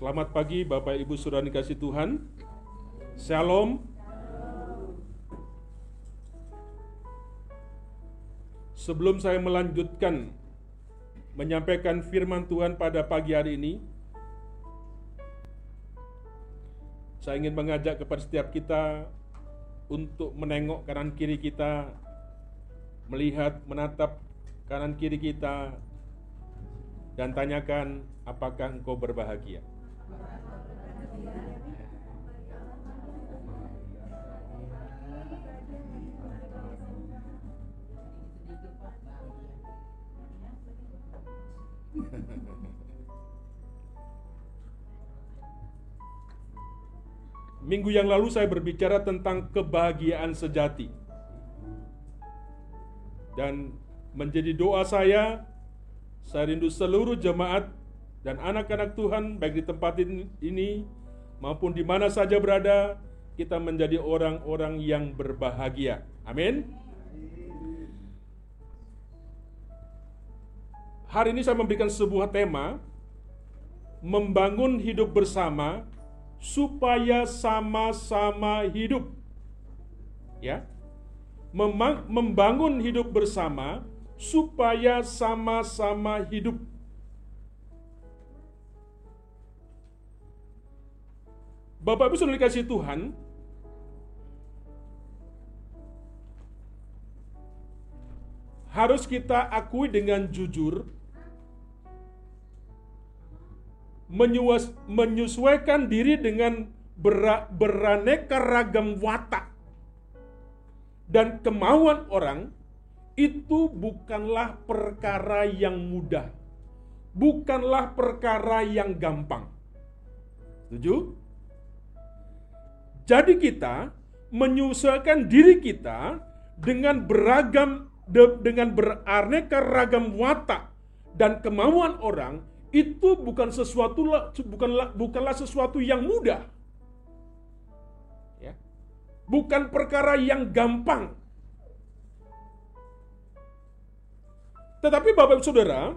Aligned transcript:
Selamat 0.00 0.32
pagi 0.32 0.64
Bapak 0.64 0.96
Ibu 0.96 1.12
Saudara 1.20 1.44
dikasih 1.44 1.76
Tuhan. 1.76 2.24
Shalom. 3.20 3.84
Sebelum 8.72 9.20
saya 9.20 9.36
melanjutkan 9.44 10.32
menyampaikan 11.36 12.00
firman 12.00 12.48
Tuhan 12.48 12.80
pada 12.80 13.04
pagi 13.04 13.36
hari 13.36 13.60
ini, 13.60 13.76
saya 17.20 17.36
ingin 17.36 17.52
mengajak 17.52 18.00
kepada 18.00 18.24
setiap 18.24 18.56
kita 18.56 19.04
untuk 19.92 20.32
menengok 20.32 20.88
kanan 20.88 21.12
kiri 21.12 21.36
kita, 21.36 21.92
melihat, 23.04 23.60
menatap 23.68 24.16
kanan 24.64 24.96
kiri 24.96 25.20
kita, 25.20 25.76
dan 27.20 27.36
tanyakan, 27.36 28.00
apakah 28.24 28.72
engkau 28.72 28.96
berbahagia? 28.96 29.60
Minggu 47.60 47.94
yang 47.94 48.10
lalu 48.10 48.34
saya 48.34 48.50
berbicara 48.50 48.98
tentang 49.06 49.46
kebahagiaan 49.54 50.34
sejati. 50.34 50.90
Dan 53.38 53.78
menjadi 54.10 54.50
doa 54.56 54.82
saya, 54.82 55.46
saya 56.26 56.50
rindu 56.50 56.66
seluruh 56.66 57.14
jemaat 57.14 57.70
dan 58.20 58.36
anak-anak 58.36 58.92
Tuhan 58.96 59.40
baik 59.40 59.54
di 59.60 59.64
tempat 59.64 59.96
ini 60.44 60.84
maupun 61.40 61.72
di 61.72 61.80
mana 61.80 62.12
saja 62.12 62.36
berada, 62.36 63.00
kita 63.40 63.56
menjadi 63.56 63.96
orang-orang 63.96 64.76
yang 64.84 65.16
berbahagia. 65.16 66.04
Amin. 66.28 66.68
Hari 71.08 71.34
ini 71.34 71.42
saya 71.42 71.58
memberikan 71.58 71.90
sebuah 71.90 72.30
tema 72.30 72.78
membangun 74.04 74.78
hidup 74.78 75.10
bersama 75.10 75.82
supaya 76.38 77.26
sama-sama 77.26 78.68
hidup. 78.68 79.10
Ya. 80.44 80.68
Membangun 82.06 82.78
hidup 82.78 83.10
bersama 83.10 83.82
supaya 84.14 85.02
sama-sama 85.02 86.22
hidup. 86.30 86.60
Bapak 91.80 92.12
Ibu 92.12 92.16
sudah 92.20 92.36
dikasih 92.36 92.68
Tuhan, 92.68 93.16
harus 98.70 99.08
kita 99.08 99.48
akui 99.48 99.88
dengan 99.88 100.28
jujur 100.28 100.84
menyesuaikan 104.90 105.88
diri 105.88 106.20
dengan 106.20 106.68
beraneka 107.56 108.36
ragam 108.42 108.98
watak 109.00 109.50
dan 111.10 111.42
kemauan 111.42 112.06
orang 112.12 112.54
itu 113.18 113.68
bukanlah 113.68 114.56
perkara 114.64 115.44
yang 115.44 115.76
mudah. 115.76 116.30
Bukanlah 117.10 117.98
perkara 117.98 118.62
yang 118.62 118.94
gampang. 118.94 119.50
Setuju? 120.70 121.19
Jadi 123.10 123.42
kita 123.42 123.90
menyesuaikan 124.30 125.26
diri 125.26 125.58
kita 125.58 126.22
dengan 126.62 127.02
beragam 127.10 127.90
dengan 128.46 128.70
beraneka 128.70 129.58
ragam 129.58 130.14
watak 130.14 130.70
dan 131.18 131.42
kemauan 131.42 131.98
orang 131.98 132.46
itu 132.70 133.18
bukan 133.18 133.50
sesuatu 133.50 134.30
bukanlah 134.46 134.94
bukanlah 134.94 135.34
sesuatu 135.34 135.82
yang 135.82 136.06
mudah. 136.06 136.46
Ya. 138.38 138.54
Bukan 139.26 139.74
perkara 139.74 140.14
yang 140.14 140.54
gampang. 140.54 141.18
Tetapi 144.86 145.18
Bapak 145.18 145.42
Ibu 145.42 145.44
Saudara, 145.44 145.92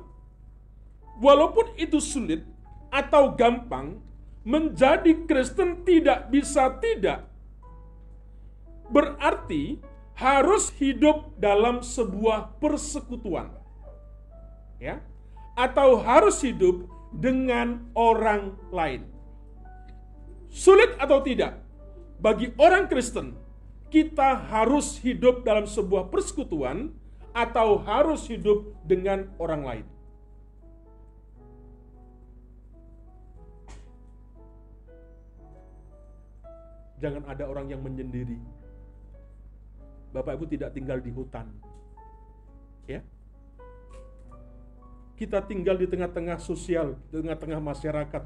walaupun 1.22 1.78
itu 1.78 2.02
sulit 2.02 2.42
atau 2.90 3.32
gampang, 3.38 4.02
menjadi 4.44 5.24
Kristen 5.28 5.88
tidak 5.88 6.28
bisa 6.32 6.72
tidak. 6.80 7.28
Berarti 8.92 9.80
harus 10.14 10.70
hidup 10.78 11.34
dalam 11.40 11.82
sebuah 11.82 12.60
persekutuan. 12.62 13.50
Ya 14.78 15.00
atau 15.54 16.02
harus 16.02 16.42
hidup 16.42 16.90
dengan 17.14 17.86
orang 17.94 18.58
lain. 18.74 19.06
Sulit 20.54 20.94
atau 21.02 21.22
tidak, 21.22 21.62
bagi 22.22 22.54
orang 22.58 22.90
Kristen, 22.90 23.38
kita 23.90 24.38
harus 24.50 24.98
hidup 25.02 25.46
dalam 25.46 25.70
sebuah 25.70 26.10
persekutuan 26.10 26.94
atau 27.34 27.82
harus 27.82 28.26
hidup 28.30 28.74
dengan 28.86 29.30
orang 29.38 29.62
lain. 29.66 29.86
Jangan 37.04 37.28
ada 37.28 37.44
orang 37.52 37.68
yang 37.68 37.84
menyendiri. 37.84 38.40
Bapak 40.16 40.40
Ibu 40.40 40.48
tidak 40.48 40.72
tinggal 40.72 41.04
di 41.04 41.12
hutan. 41.12 41.52
Ya, 42.88 43.04
kita 45.14 45.40
tinggal 45.46 45.78
di 45.78 45.88
tengah-tengah 45.88 46.36
sosial, 46.42 47.00
di 47.08 47.22
tengah-tengah 47.22 47.62
masyarakat, 47.62 48.24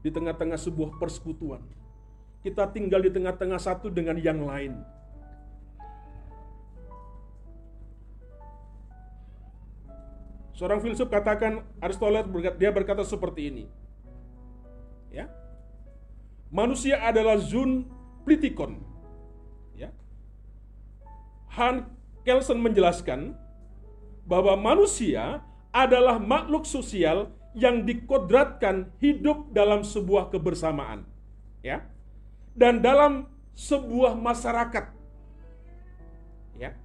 di 0.00 0.10
tengah-tengah 0.12 0.56
sebuah 0.56 0.96
persekutuan. 0.96 1.60
Kita 2.40 2.70
tinggal 2.70 3.02
di 3.02 3.10
tengah-tengah 3.10 3.58
satu 3.58 3.90
dengan 3.90 4.16
yang 4.16 4.40
lain. 4.46 4.78
Seorang 10.56 10.82
filsuf 10.82 11.06
katakan 11.06 11.62
Aristoteles 11.78 12.26
dia 12.58 12.70
berkata 12.70 13.02
seperti 13.02 13.52
ini. 13.52 13.64
Ya. 15.10 15.30
Manusia 16.50 16.98
adalah 17.02 17.38
zon 17.38 17.97
plitikon. 18.28 18.76
Ya. 19.72 19.88
Han 21.56 21.88
Kelsen 22.28 22.60
menjelaskan 22.60 23.32
bahwa 24.28 24.52
manusia 24.60 25.40
adalah 25.72 26.20
makhluk 26.20 26.68
sosial 26.68 27.32
yang 27.56 27.88
dikodratkan 27.88 28.92
hidup 29.00 29.48
dalam 29.56 29.80
sebuah 29.80 30.28
kebersamaan. 30.28 31.08
Ya. 31.64 31.88
Dan 32.52 32.84
dalam 32.84 33.32
sebuah 33.56 34.12
masyarakat. 34.12 34.92
Ya. 36.60 36.76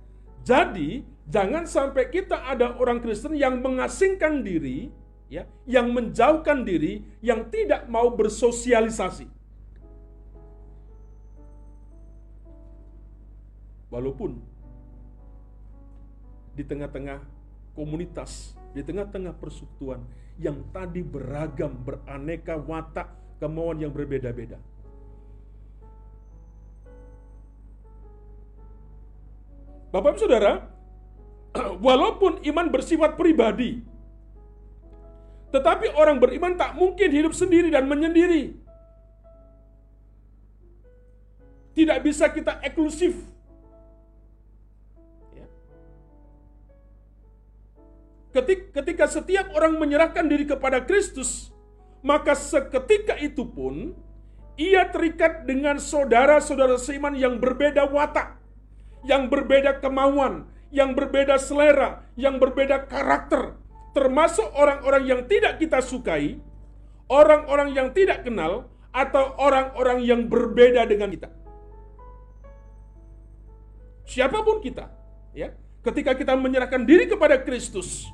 Jadi, 0.48 1.04
jangan 1.28 1.68
sampai 1.68 2.08
kita 2.08 2.48
ada 2.48 2.80
orang 2.80 3.04
Kristen 3.04 3.36
yang 3.36 3.60
mengasingkan 3.60 4.46
diri, 4.46 4.94
ya, 5.28 5.50
yang 5.68 5.92
menjauhkan 5.92 6.64
diri, 6.64 7.04
yang 7.20 7.50
tidak 7.50 7.90
mau 7.90 8.14
bersosialisasi. 8.14 9.33
Walaupun 13.94 14.42
di 16.58 16.66
tengah-tengah 16.66 17.22
komunitas 17.78 18.58
di 18.74 18.82
tengah-tengah 18.82 19.38
persekutuan 19.38 20.02
yang 20.42 20.66
tadi 20.74 21.06
beragam, 21.06 21.78
beraneka 21.86 22.58
watak, 22.58 23.06
kemauan 23.38 23.78
yang 23.78 23.94
berbeda-beda. 23.94 24.58
Bapak 29.94 30.18
Ibu 30.18 30.20
Saudara, 30.26 30.54
walaupun 31.86 32.42
iman 32.50 32.68
bersifat 32.74 33.14
pribadi, 33.14 33.78
tetapi 35.54 35.94
orang 35.94 36.18
beriman 36.18 36.58
tak 36.58 36.74
mungkin 36.74 37.14
hidup 37.14 37.38
sendiri 37.38 37.70
dan 37.70 37.86
menyendiri. 37.86 38.58
Tidak 41.78 42.02
bisa 42.02 42.30
kita 42.34 42.58
eksklusif 42.66 43.33
ketika 48.34 49.06
setiap 49.06 49.54
orang 49.54 49.78
menyerahkan 49.78 50.26
diri 50.26 50.50
kepada 50.50 50.82
Kristus, 50.82 51.54
maka 52.02 52.34
seketika 52.34 53.16
itu 53.22 53.46
pun 53.46 53.94
ia 54.58 54.86
terikat 54.90 55.46
dengan 55.46 55.78
saudara-saudara 55.78 56.78
seiman 56.78 57.14
yang 57.14 57.38
berbeda 57.38 57.90
watak, 57.90 58.38
yang 59.06 59.30
berbeda 59.30 59.80
kemauan, 59.82 60.50
yang 60.74 60.98
berbeda 60.98 61.38
selera, 61.38 62.06
yang 62.18 62.42
berbeda 62.42 62.90
karakter, 62.90 63.58
termasuk 63.94 64.46
orang-orang 64.58 65.04
yang 65.06 65.22
tidak 65.30 65.62
kita 65.62 65.82
sukai, 65.82 66.42
orang-orang 67.10 67.74
yang 67.74 67.90
tidak 67.94 68.26
kenal, 68.26 68.70
atau 68.94 69.34
orang-orang 69.42 70.06
yang 70.06 70.22
berbeda 70.30 70.86
dengan 70.86 71.10
kita. 71.10 71.30
Siapa 74.06 74.46
pun 74.46 74.62
kita, 74.62 74.86
ya, 75.34 75.50
ketika 75.82 76.14
kita 76.14 76.38
menyerahkan 76.38 76.86
diri 76.86 77.10
kepada 77.10 77.42
Kristus, 77.42 78.06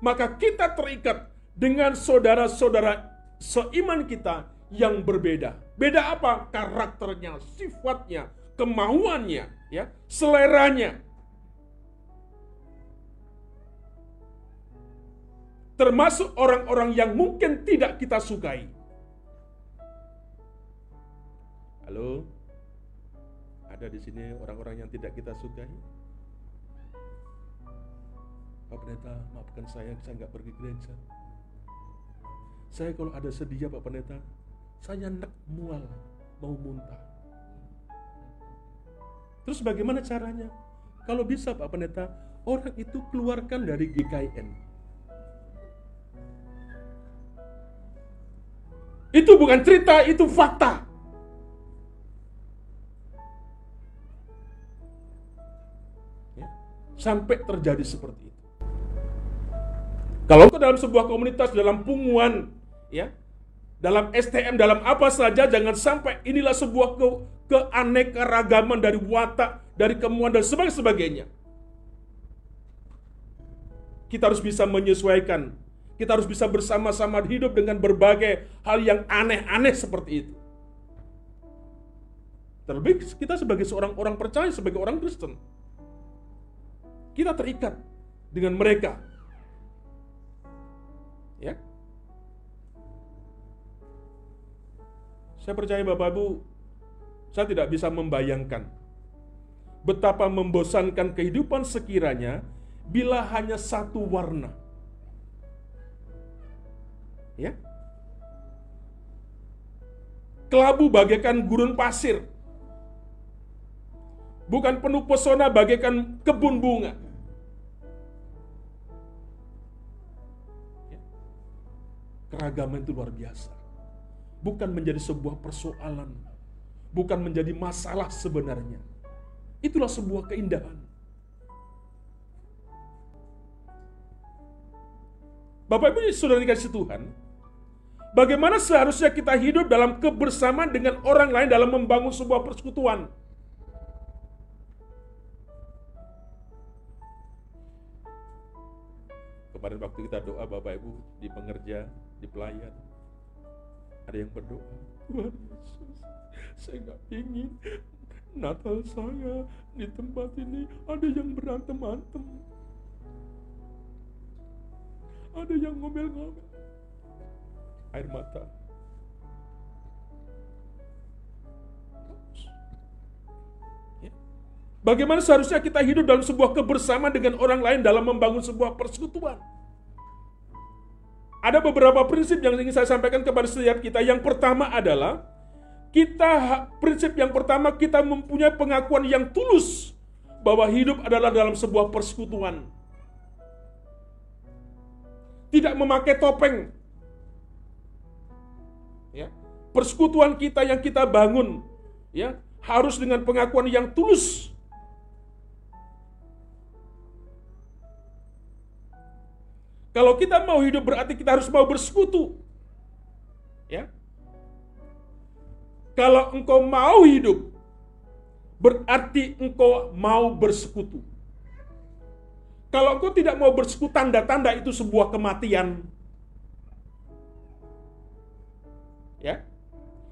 maka 0.00 0.36
kita 0.40 0.72
terikat 0.72 1.28
dengan 1.52 1.92
saudara-saudara 1.92 3.08
seiman 3.36 4.08
kita 4.08 4.48
yang 4.72 5.04
berbeda. 5.04 5.56
Beda 5.76 6.16
apa? 6.16 6.48
Karakternya, 6.48 7.36
sifatnya, 7.56 8.32
kemauannya, 8.56 9.48
ya, 9.68 9.92
seleranya. 10.08 11.00
Termasuk 15.76 16.36
orang-orang 16.36 16.92
yang 16.92 17.16
mungkin 17.16 17.64
tidak 17.64 17.96
kita 17.96 18.20
sukai. 18.20 18.68
Halo? 21.88 22.28
Ada 23.72 23.88
di 23.88 23.96
sini 23.96 24.36
orang-orang 24.36 24.84
yang 24.84 24.90
tidak 24.92 25.16
kita 25.16 25.32
sukai? 25.40 25.72
Pak 28.70 28.78
Pendeta, 28.86 29.14
maafkan 29.34 29.66
saya, 29.66 29.98
saya 30.06 30.14
nggak 30.14 30.30
pergi 30.30 30.54
gereja. 30.54 30.94
Saya 32.70 32.94
kalau 32.94 33.10
ada 33.10 33.26
sedia 33.34 33.66
Pak 33.66 33.82
Pendeta, 33.82 34.14
saya 34.78 35.10
nek 35.10 35.34
mual, 35.50 35.82
mau 36.38 36.54
muntah. 36.54 37.02
Terus 39.42 39.58
bagaimana 39.66 39.98
caranya? 40.06 40.46
Kalau 41.02 41.26
bisa 41.26 41.50
Pak 41.50 41.66
Pendeta, 41.66 42.14
orang 42.46 42.70
itu 42.78 43.02
keluarkan 43.10 43.66
dari 43.66 43.90
GKN. 43.90 44.48
Itu 49.10 49.34
bukan 49.34 49.66
cerita, 49.66 50.06
itu 50.06 50.22
fakta. 50.30 50.86
Ya, 56.38 56.46
sampai 56.94 57.42
terjadi 57.42 57.82
seperti 57.82 58.29
itu. 58.29 58.29
Kalau 60.30 60.46
ke 60.46 60.62
dalam 60.62 60.78
sebuah 60.78 61.10
komunitas 61.10 61.50
dalam 61.50 61.82
punguan, 61.82 62.54
ya, 62.86 63.10
dalam 63.82 64.14
STM, 64.14 64.54
dalam 64.54 64.78
apa 64.86 65.10
saja, 65.10 65.50
jangan 65.50 65.74
sampai 65.74 66.22
inilah 66.22 66.54
sebuah 66.54 66.94
ke, 66.94 67.06
keanekaragaman 67.50 68.78
dari 68.78 68.94
watak, 68.94 69.58
dari 69.74 69.98
kemuan 69.98 70.30
dan 70.30 70.46
sebagainya. 70.46 71.26
Kita 74.06 74.30
harus 74.30 74.38
bisa 74.38 74.70
menyesuaikan. 74.70 75.50
Kita 75.98 76.14
harus 76.14 76.30
bisa 76.30 76.46
bersama-sama 76.46 77.18
hidup 77.26 77.50
dengan 77.58 77.82
berbagai 77.82 78.46
hal 78.62 78.86
yang 78.86 79.02
aneh-aneh 79.10 79.74
seperti 79.74 80.22
itu. 80.22 80.34
Terlebih 82.70 83.02
kita 83.18 83.34
sebagai 83.34 83.66
seorang 83.66 83.98
orang 83.98 84.14
percaya, 84.14 84.46
sebagai 84.54 84.78
orang 84.78 85.02
Kristen. 85.02 85.34
Kita 87.18 87.34
terikat 87.34 87.74
dengan 88.30 88.54
mereka 88.54 89.09
Ya. 91.40 91.56
Saya 95.40 95.56
percaya 95.56 95.80
Bapak 95.80 96.12
Ibu, 96.12 96.26
saya 97.32 97.48
tidak 97.48 97.72
bisa 97.72 97.88
membayangkan 97.88 98.68
betapa 99.80 100.28
membosankan 100.28 101.16
kehidupan 101.16 101.64
sekiranya 101.64 102.44
bila 102.84 103.24
hanya 103.32 103.56
satu 103.56 104.04
warna. 104.04 104.52
Ya. 107.40 107.56
Kelabu 110.52 110.92
bagaikan 110.92 111.40
gurun 111.48 111.72
pasir. 111.72 112.26
Bukan 114.50 114.82
penuh 114.82 115.06
pesona 115.08 115.46
bagaikan 115.48 116.20
kebun 116.26 116.58
bunga. 116.60 116.92
Keragaman 122.30 122.86
itu 122.86 122.94
luar 122.94 123.10
biasa. 123.10 123.50
Bukan 124.40 124.72
menjadi 124.72 124.96
sebuah 125.02 125.36
persoalan, 125.44 126.08
bukan 126.94 127.18
menjadi 127.20 127.52
masalah 127.52 128.08
sebenarnya. 128.08 128.80
Itulah 129.60 129.90
sebuah 129.90 130.32
keindahan. 130.32 130.80
Bapak 135.68 135.94
Ibu 135.94 136.10
sudah 136.10 136.40
dikasih 136.40 136.72
Tuhan, 136.72 137.14
bagaimana 138.16 138.58
seharusnya 138.58 139.12
kita 139.12 139.36
hidup 139.38 139.70
dalam 139.70 140.02
kebersamaan 140.02 140.72
dengan 140.72 140.98
orang 141.06 141.30
lain 141.30 141.48
dalam 141.52 141.70
membangun 141.70 142.10
sebuah 142.10 142.42
persekutuan? 142.42 143.06
Kemarin 149.60 149.84
waktu 149.84 150.08
kita 150.08 150.24
doa 150.24 150.48
Bapak 150.48 150.80
Ibu 150.80 151.20
di 151.20 151.28
pengerja, 151.28 151.84
di 152.16 152.24
pelayan, 152.24 152.72
ada 154.08 154.16
yang 154.16 154.32
berdoa, 154.32 154.64
Tuhan 155.04 155.36
Yesus, 155.36 156.00
saya 156.56 156.80
nggak 156.80 157.00
ingin 157.12 157.60
Natal 158.32 158.80
saya 158.88 159.44
di 159.76 159.84
tempat 159.92 160.32
ini 160.40 160.64
ada 160.88 161.04
yang 161.12 161.36
berantem-antem. 161.36 162.24
Ada 165.36 165.54
yang 165.60 165.76
ngomel-ngomel. 165.76 166.40
Air 167.92 168.08
mata. 168.08 168.59
Bagaimana 174.80 175.20
seharusnya 175.20 175.60
kita 175.60 175.84
hidup 175.84 176.08
dalam 176.08 176.24
sebuah 176.24 176.56
kebersamaan 176.56 177.12
dengan 177.12 177.36
orang 177.36 177.60
lain 177.60 177.80
dalam 177.84 178.00
membangun 178.00 178.40
sebuah 178.40 178.80
persekutuan? 178.80 179.36
Ada 181.44 181.60
beberapa 181.60 182.00
prinsip 182.08 182.40
yang 182.40 182.56
ingin 182.56 182.72
saya 182.72 182.88
sampaikan 182.88 183.20
kepada 183.20 183.44
setiap 183.44 183.80
kita. 183.84 184.00
Yang 184.00 184.24
pertama 184.24 184.72
adalah 184.72 185.24
kita 185.92 186.64
prinsip 186.80 187.12
yang 187.12 187.28
pertama 187.28 187.72
kita 187.76 188.00
mempunyai 188.00 188.56
pengakuan 188.56 189.04
yang 189.04 189.28
tulus 189.28 189.92
bahwa 190.40 190.64
hidup 190.72 191.04
adalah 191.04 191.28
dalam 191.28 191.52
sebuah 191.52 191.92
persekutuan. 191.92 192.64
Tidak 195.52 195.76
memakai 195.76 196.16
topeng. 196.16 196.72
Ya. 199.12 199.28
Persekutuan 199.76 200.40
kita 200.40 200.64
yang 200.64 200.80
kita 200.80 201.04
bangun 201.04 201.60
ya 202.16 202.40
harus 202.64 202.96
dengan 202.96 203.20
pengakuan 203.28 203.68
yang 203.68 203.92
tulus 203.92 204.49
Kalau 209.90 210.14
kita 210.14 210.46
mau 210.46 210.62
hidup 210.62 210.86
berarti 210.86 211.18
kita 211.18 211.34
harus 211.34 211.50
mau 211.50 211.66
bersekutu. 211.66 212.38
Ya. 213.66 213.90
Kalau 215.98 216.30
engkau 216.34 216.62
mau 216.62 217.02
hidup 217.02 217.50
berarti 218.60 219.34
engkau 219.40 219.90
mau 219.96 220.30
bersekutu. 220.36 221.02
Kalau 222.70 222.96
engkau 222.96 223.10
tidak 223.10 223.34
mau 223.34 223.50
bersekutu 223.50 223.90
tanda-tanda 223.90 224.54
itu 224.54 224.70
sebuah 224.70 225.10
kematian. 225.10 225.82
Ya. 229.18 229.42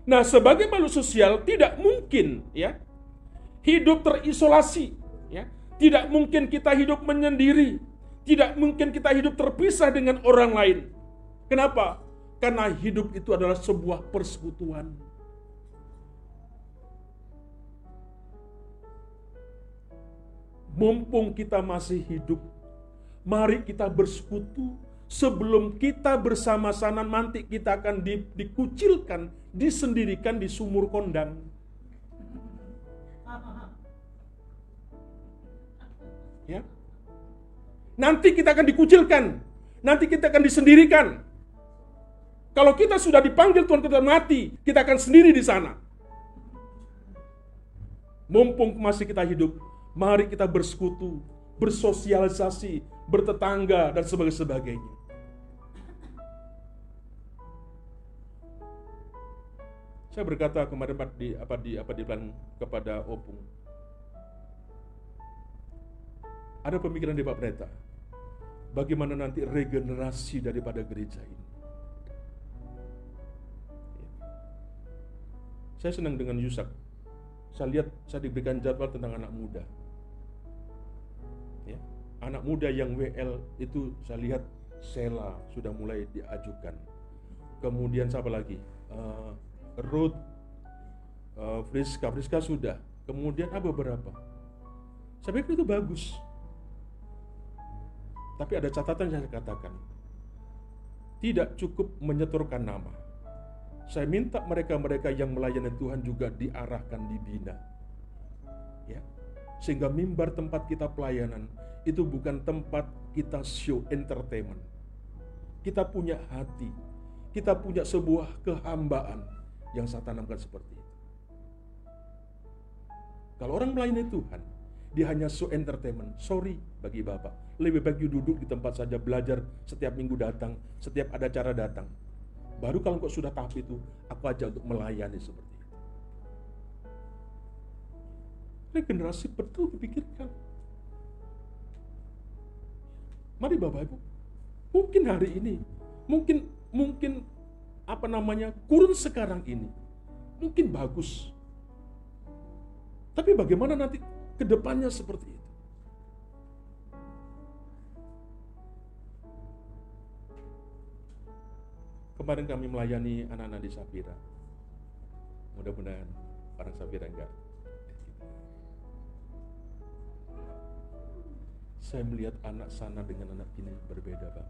Nah, 0.08 0.26
sebagai 0.26 0.66
makhluk 0.66 0.90
sosial 0.90 1.38
tidak 1.46 1.78
mungkin 1.78 2.42
ya 2.50 2.80
hidup 3.62 4.02
terisolasi, 4.02 4.96
ya. 5.28 5.44
Tidak 5.78 6.10
mungkin 6.10 6.50
kita 6.50 6.74
hidup 6.74 7.04
menyendiri, 7.06 7.78
tidak 8.28 8.60
mungkin 8.60 8.92
kita 8.92 9.08
hidup 9.16 9.40
terpisah 9.40 9.88
dengan 9.88 10.20
orang 10.20 10.52
lain. 10.52 10.78
Kenapa? 11.48 12.04
Karena 12.36 12.68
hidup 12.68 13.16
itu 13.16 13.32
adalah 13.32 13.56
sebuah 13.56 14.04
persekutuan. 14.12 14.92
Mumpung 20.76 21.32
kita 21.34 21.58
masih 21.58 22.04
hidup, 22.04 22.38
mari 23.26 23.64
kita 23.64 23.88
bersekutu 23.90 24.78
sebelum 25.10 25.74
kita 25.80 26.14
bersama-sama 26.20 27.02
nanti 27.02 27.42
kita 27.42 27.80
akan 27.80 28.04
di, 28.04 28.22
dikucilkan, 28.36 29.32
disendirikan 29.50 30.38
di 30.38 30.46
sumur 30.46 30.86
kondang. 30.86 31.34
Ya, 36.46 36.62
Nanti 37.98 38.30
kita 38.30 38.54
akan 38.54 38.66
dikucilkan. 38.70 39.24
Nanti 39.82 40.06
kita 40.06 40.30
akan 40.30 40.42
disendirikan. 40.46 41.06
Kalau 42.54 42.74
kita 42.78 42.94
sudah 42.98 43.18
dipanggil 43.18 43.66
Tuhan 43.66 43.82
kita 43.82 43.98
mati, 43.98 44.54
kita 44.62 44.86
akan 44.86 44.98
sendiri 44.98 45.34
di 45.34 45.42
sana. 45.42 45.74
Mumpung 48.30 48.78
masih 48.78 49.02
kita 49.02 49.26
hidup, 49.26 49.58
mari 49.98 50.30
kita 50.30 50.46
bersekutu, 50.46 51.22
bersosialisasi, 51.58 52.82
bertetangga, 53.10 53.90
dan 53.94 54.04
sebagainya. 54.06 54.92
Saya 60.12 60.26
berkata 60.26 60.66
kemarin 60.66 60.98
di 61.14 61.38
apa 61.38 61.54
di 61.54 61.78
apa 61.78 61.92
di 61.94 62.02
plan 62.02 62.34
kepada 62.58 63.06
Opung. 63.06 63.38
Ada 66.66 66.82
pemikiran 66.82 67.14
di 67.14 67.22
Pak 67.22 67.38
Pendeta. 67.38 67.87
Bagaimana 68.76 69.16
nanti 69.16 69.42
regenerasi 69.42 70.44
daripada 70.44 70.84
gereja 70.84 71.20
ini? 71.24 71.46
Saya 75.78 75.92
senang 75.94 76.18
dengan 76.18 76.36
Yusak. 76.42 76.66
Saya 77.54 77.70
lihat 77.70 77.88
saya 78.10 78.26
diberikan 78.26 78.58
jadwal 78.58 78.90
tentang 78.90 79.14
anak 79.14 79.30
muda. 79.30 79.62
Ya, 81.64 81.78
anak 82.22 82.42
muda 82.42 82.68
yang 82.68 82.98
WL 82.98 83.40
itu 83.62 83.94
saya 84.04 84.18
lihat 84.18 84.42
Sela 84.82 85.38
sudah 85.54 85.70
mulai 85.74 86.06
diajukan. 86.14 86.74
Kemudian 87.58 88.06
siapa 88.06 88.30
lagi? 88.30 88.58
Uh, 88.90 89.34
Ruth, 89.90 90.14
uh, 91.38 91.62
Friska, 91.70 92.10
Friska 92.14 92.38
sudah. 92.38 92.78
Kemudian 93.06 93.50
ada 93.50 93.62
beberapa. 93.70 94.14
Saya 95.22 95.42
pikir 95.42 95.58
itu 95.58 95.66
bagus. 95.66 96.14
Tapi 98.38 98.52
ada 98.54 98.70
catatan 98.70 99.10
yang 99.10 99.26
saya 99.26 99.34
katakan. 99.42 99.74
Tidak 101.18 101.58
cukup 101.58 101.98
menyetorkan 101.98 102.62
nama 102.62 103.08
saya 103.88 104.04
minta 104.04 104.44
mereka-mereka 104.44 105.08
yang 105.08 105.32
melayani 105.32 105.72
Tuhan 105.80 106.04
juga 106.04 106.28
diarahkan 106.28 107.00
dibina. 107.08 107.56
Ya. 108.84 109.00
Sehingga 109.64 109.88
mimbar 109.88 110.36
tempat 110.36 110.68
kita 110.68 110.92
pelayanan 110.92 111.48
itu 111.88 112.04
bukan 112.04 112.44
tempat 112.44 112.84
kita 113.16 113.40
show 113.40 113.80
entertainment. 113.88 114.60
Kita 115.64 115.88
punya 115.88 116.20
hati, 116.28 116.68
kita 117.32 117.56
punya 117.56 117.82
sebuah 117.82 118.44
kehambaan 118.44 119.24
yang 119.72 119.88
saya 119.88 120.04
tanamkan 120.04 120.36
seperti 120.36 120.68
itu. 120.76 120.84
Kalau 123.40 123.56
orang 123.56 123.72
melayani 123.72 124.04
Tuhan, 124.12 124.42
dia 124.92 125.08
hanya 125.10 125.28
show 125.28 125.52
entertainment. 125.52 126.20
Sorry 126.20 126.56
bagi 126.80 127.04
Bapak. 127.04 127.60
Lebih 127.60 127.82
baik 127.82 128.06
duduk 128.06 128.38
di 128.38 128.46
tempat 128.46 128.78
saja 128.78 128.96
belajar 128.96 129.42
setiap 129.66 129.98
minggu 129.98 130.14
datang, 130.14 130.54
setiap 130.78 131.10
ada 131.10 131.26
cara 131.26 131.50
datang 131.50 131.88
Baru 132.58 132.82
kalau 132.82 132.98
kau 132.98 133.10
sudah 133.10 133.30
tahap 133.30 133.54
itu, 133.54 133.78
aku 134.10 134.22
ajak 134.26 134.50
untuk 134.50 134.66
melayani 134.66 135.18
seperti 135.22 135.46
itu. 135.54 135.66
Regenerasi 138.74 139.26
betul 139.30 139.70
dipikirkan. 139.78 140.26
Mari 143.38 143.54
Bapak 143.54 143.86
Ibu, 143.86 143.96
mungkin 144.74 145.02
hari 145.06 145.38
ini, 145.38 145.62
mungkin 146.10 146.50
mungkin 146.74 147.22
apa 147.86 148.10
namanya 148.10 148.50
kurun 148.66 148.90
sekarang 148.90 149.46
ini, 149.46 149.70
mungkin 150.42 150.74
bagus. 150.74 151.30
Tapi 153.14 153.38
bagaimana 153.38 153.78
nanti 153.78 154.02
ke 154.38 154.46
depannya 154.46 154.86
seperti 154.86 155.26
itu? 155.26 155.46
Kemarin 162.22 162.46
kami 162.46 162.66
melayani 162.70 163.26
anak-anak 163.34 163.60
di 163.66 163.70
Sapira. 163.72 164.14
Mudah-mudahan 165.58 166.06
orang 166.54 166.74
Sapira 166.78 167.10
enggak. 167.10 167.30
Saya 171.82 172.04
melihat 172.04 172.36
anak 172.44 172.68
sana 172.68 173.00
dengan 173.00 173.32
anak 173.32 173.48
ini 173.56 173.72
berbeda, 173.88 174.28
Pak. 174.28 174.48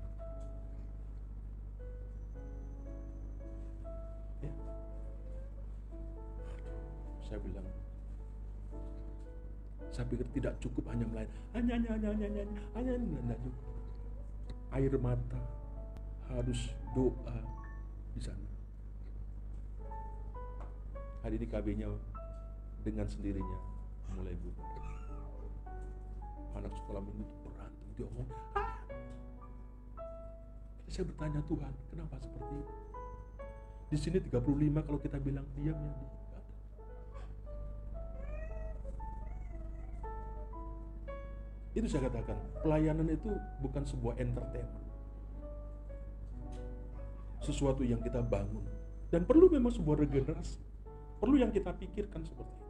Ya. 4.43 4.53
Saya 7.31 7.39
bilang, 7.47 7.63
saya 9.99 10.15
pikir 10.15 10.31
tidak 10.31 10.55
cukup 10.63 10.95
hanya 10.95 11.11
melayani. 11.11 11.35
Hanya, 11.59 11.75
hanya, 11.75 11.91
hanya, 11.91 12.09
hanya, 12.15 12.27
hanya, 12.31 12.55
hanya, 12.79 12.93
hanya 13.19 13.35
cukup. 13.43 13.67
Air 14.71 14.95
mata 15.03 15.43
harus 16.31 16.71
doa, 16.95 17.39
di 18.15 18.23
sana. 18.23 18.47
Hari 21.27 21.35
ini 21.35 21.51
KB-nya 21.51 21.91
dengan 22.87 23.11
sendirinya 23.11 23.59
mulai 24.15 24.39
bubar. 24.39 24.87
Anak 26.55 26.79
sekolah 26.79 27.03
minggu 27.03 27.27
itu 27.27 27.39
berantem, 27.43 27.87
dia 27.99 28.07
ngomong, 28.07 28.31
ah! 28.55 28.79
Saya 30.87 31.11
bertanya 31.11 31.43
Tuhan, 31.51 31.75
kenapa 31.91 32.15
seperti 32.23 32.55
itu? 32.55 32.75
Di 33.91 33.97
sini 33.99 34.19
35 34.31 34.87
kalau 34.87 34.99
kita 35.03 35.19
bilang 35.19 35.47
diam 35.59 35.75
ya. 35.75 36.18
Itu 41.79 41.87
saya 41.87 42.11
katakan, 42.11 42.35
pelayanan 42.67 43.07
itu 43.07 43.31
bukan 43.63 43.87
sebuah 43.87 44.19
entertainment. 44.19 44.91
Sesuatu 47.39 47.87
yang 47.87 48.03
kita 48.03 48.19
bangun. 48.19 48.67
Dan 49.15 49.23
perlu 49.23 49.47
memang 49.47 49.71
sebuah 49.71 50.03
regenerasi. 50.03 50.59
Perlu 51.23 51.39
yang 51.39 51.55
kita 51.55 51.71
pikirkan 51.71 52.27
seperti 52.27 52.51
itu. 52.51 52.67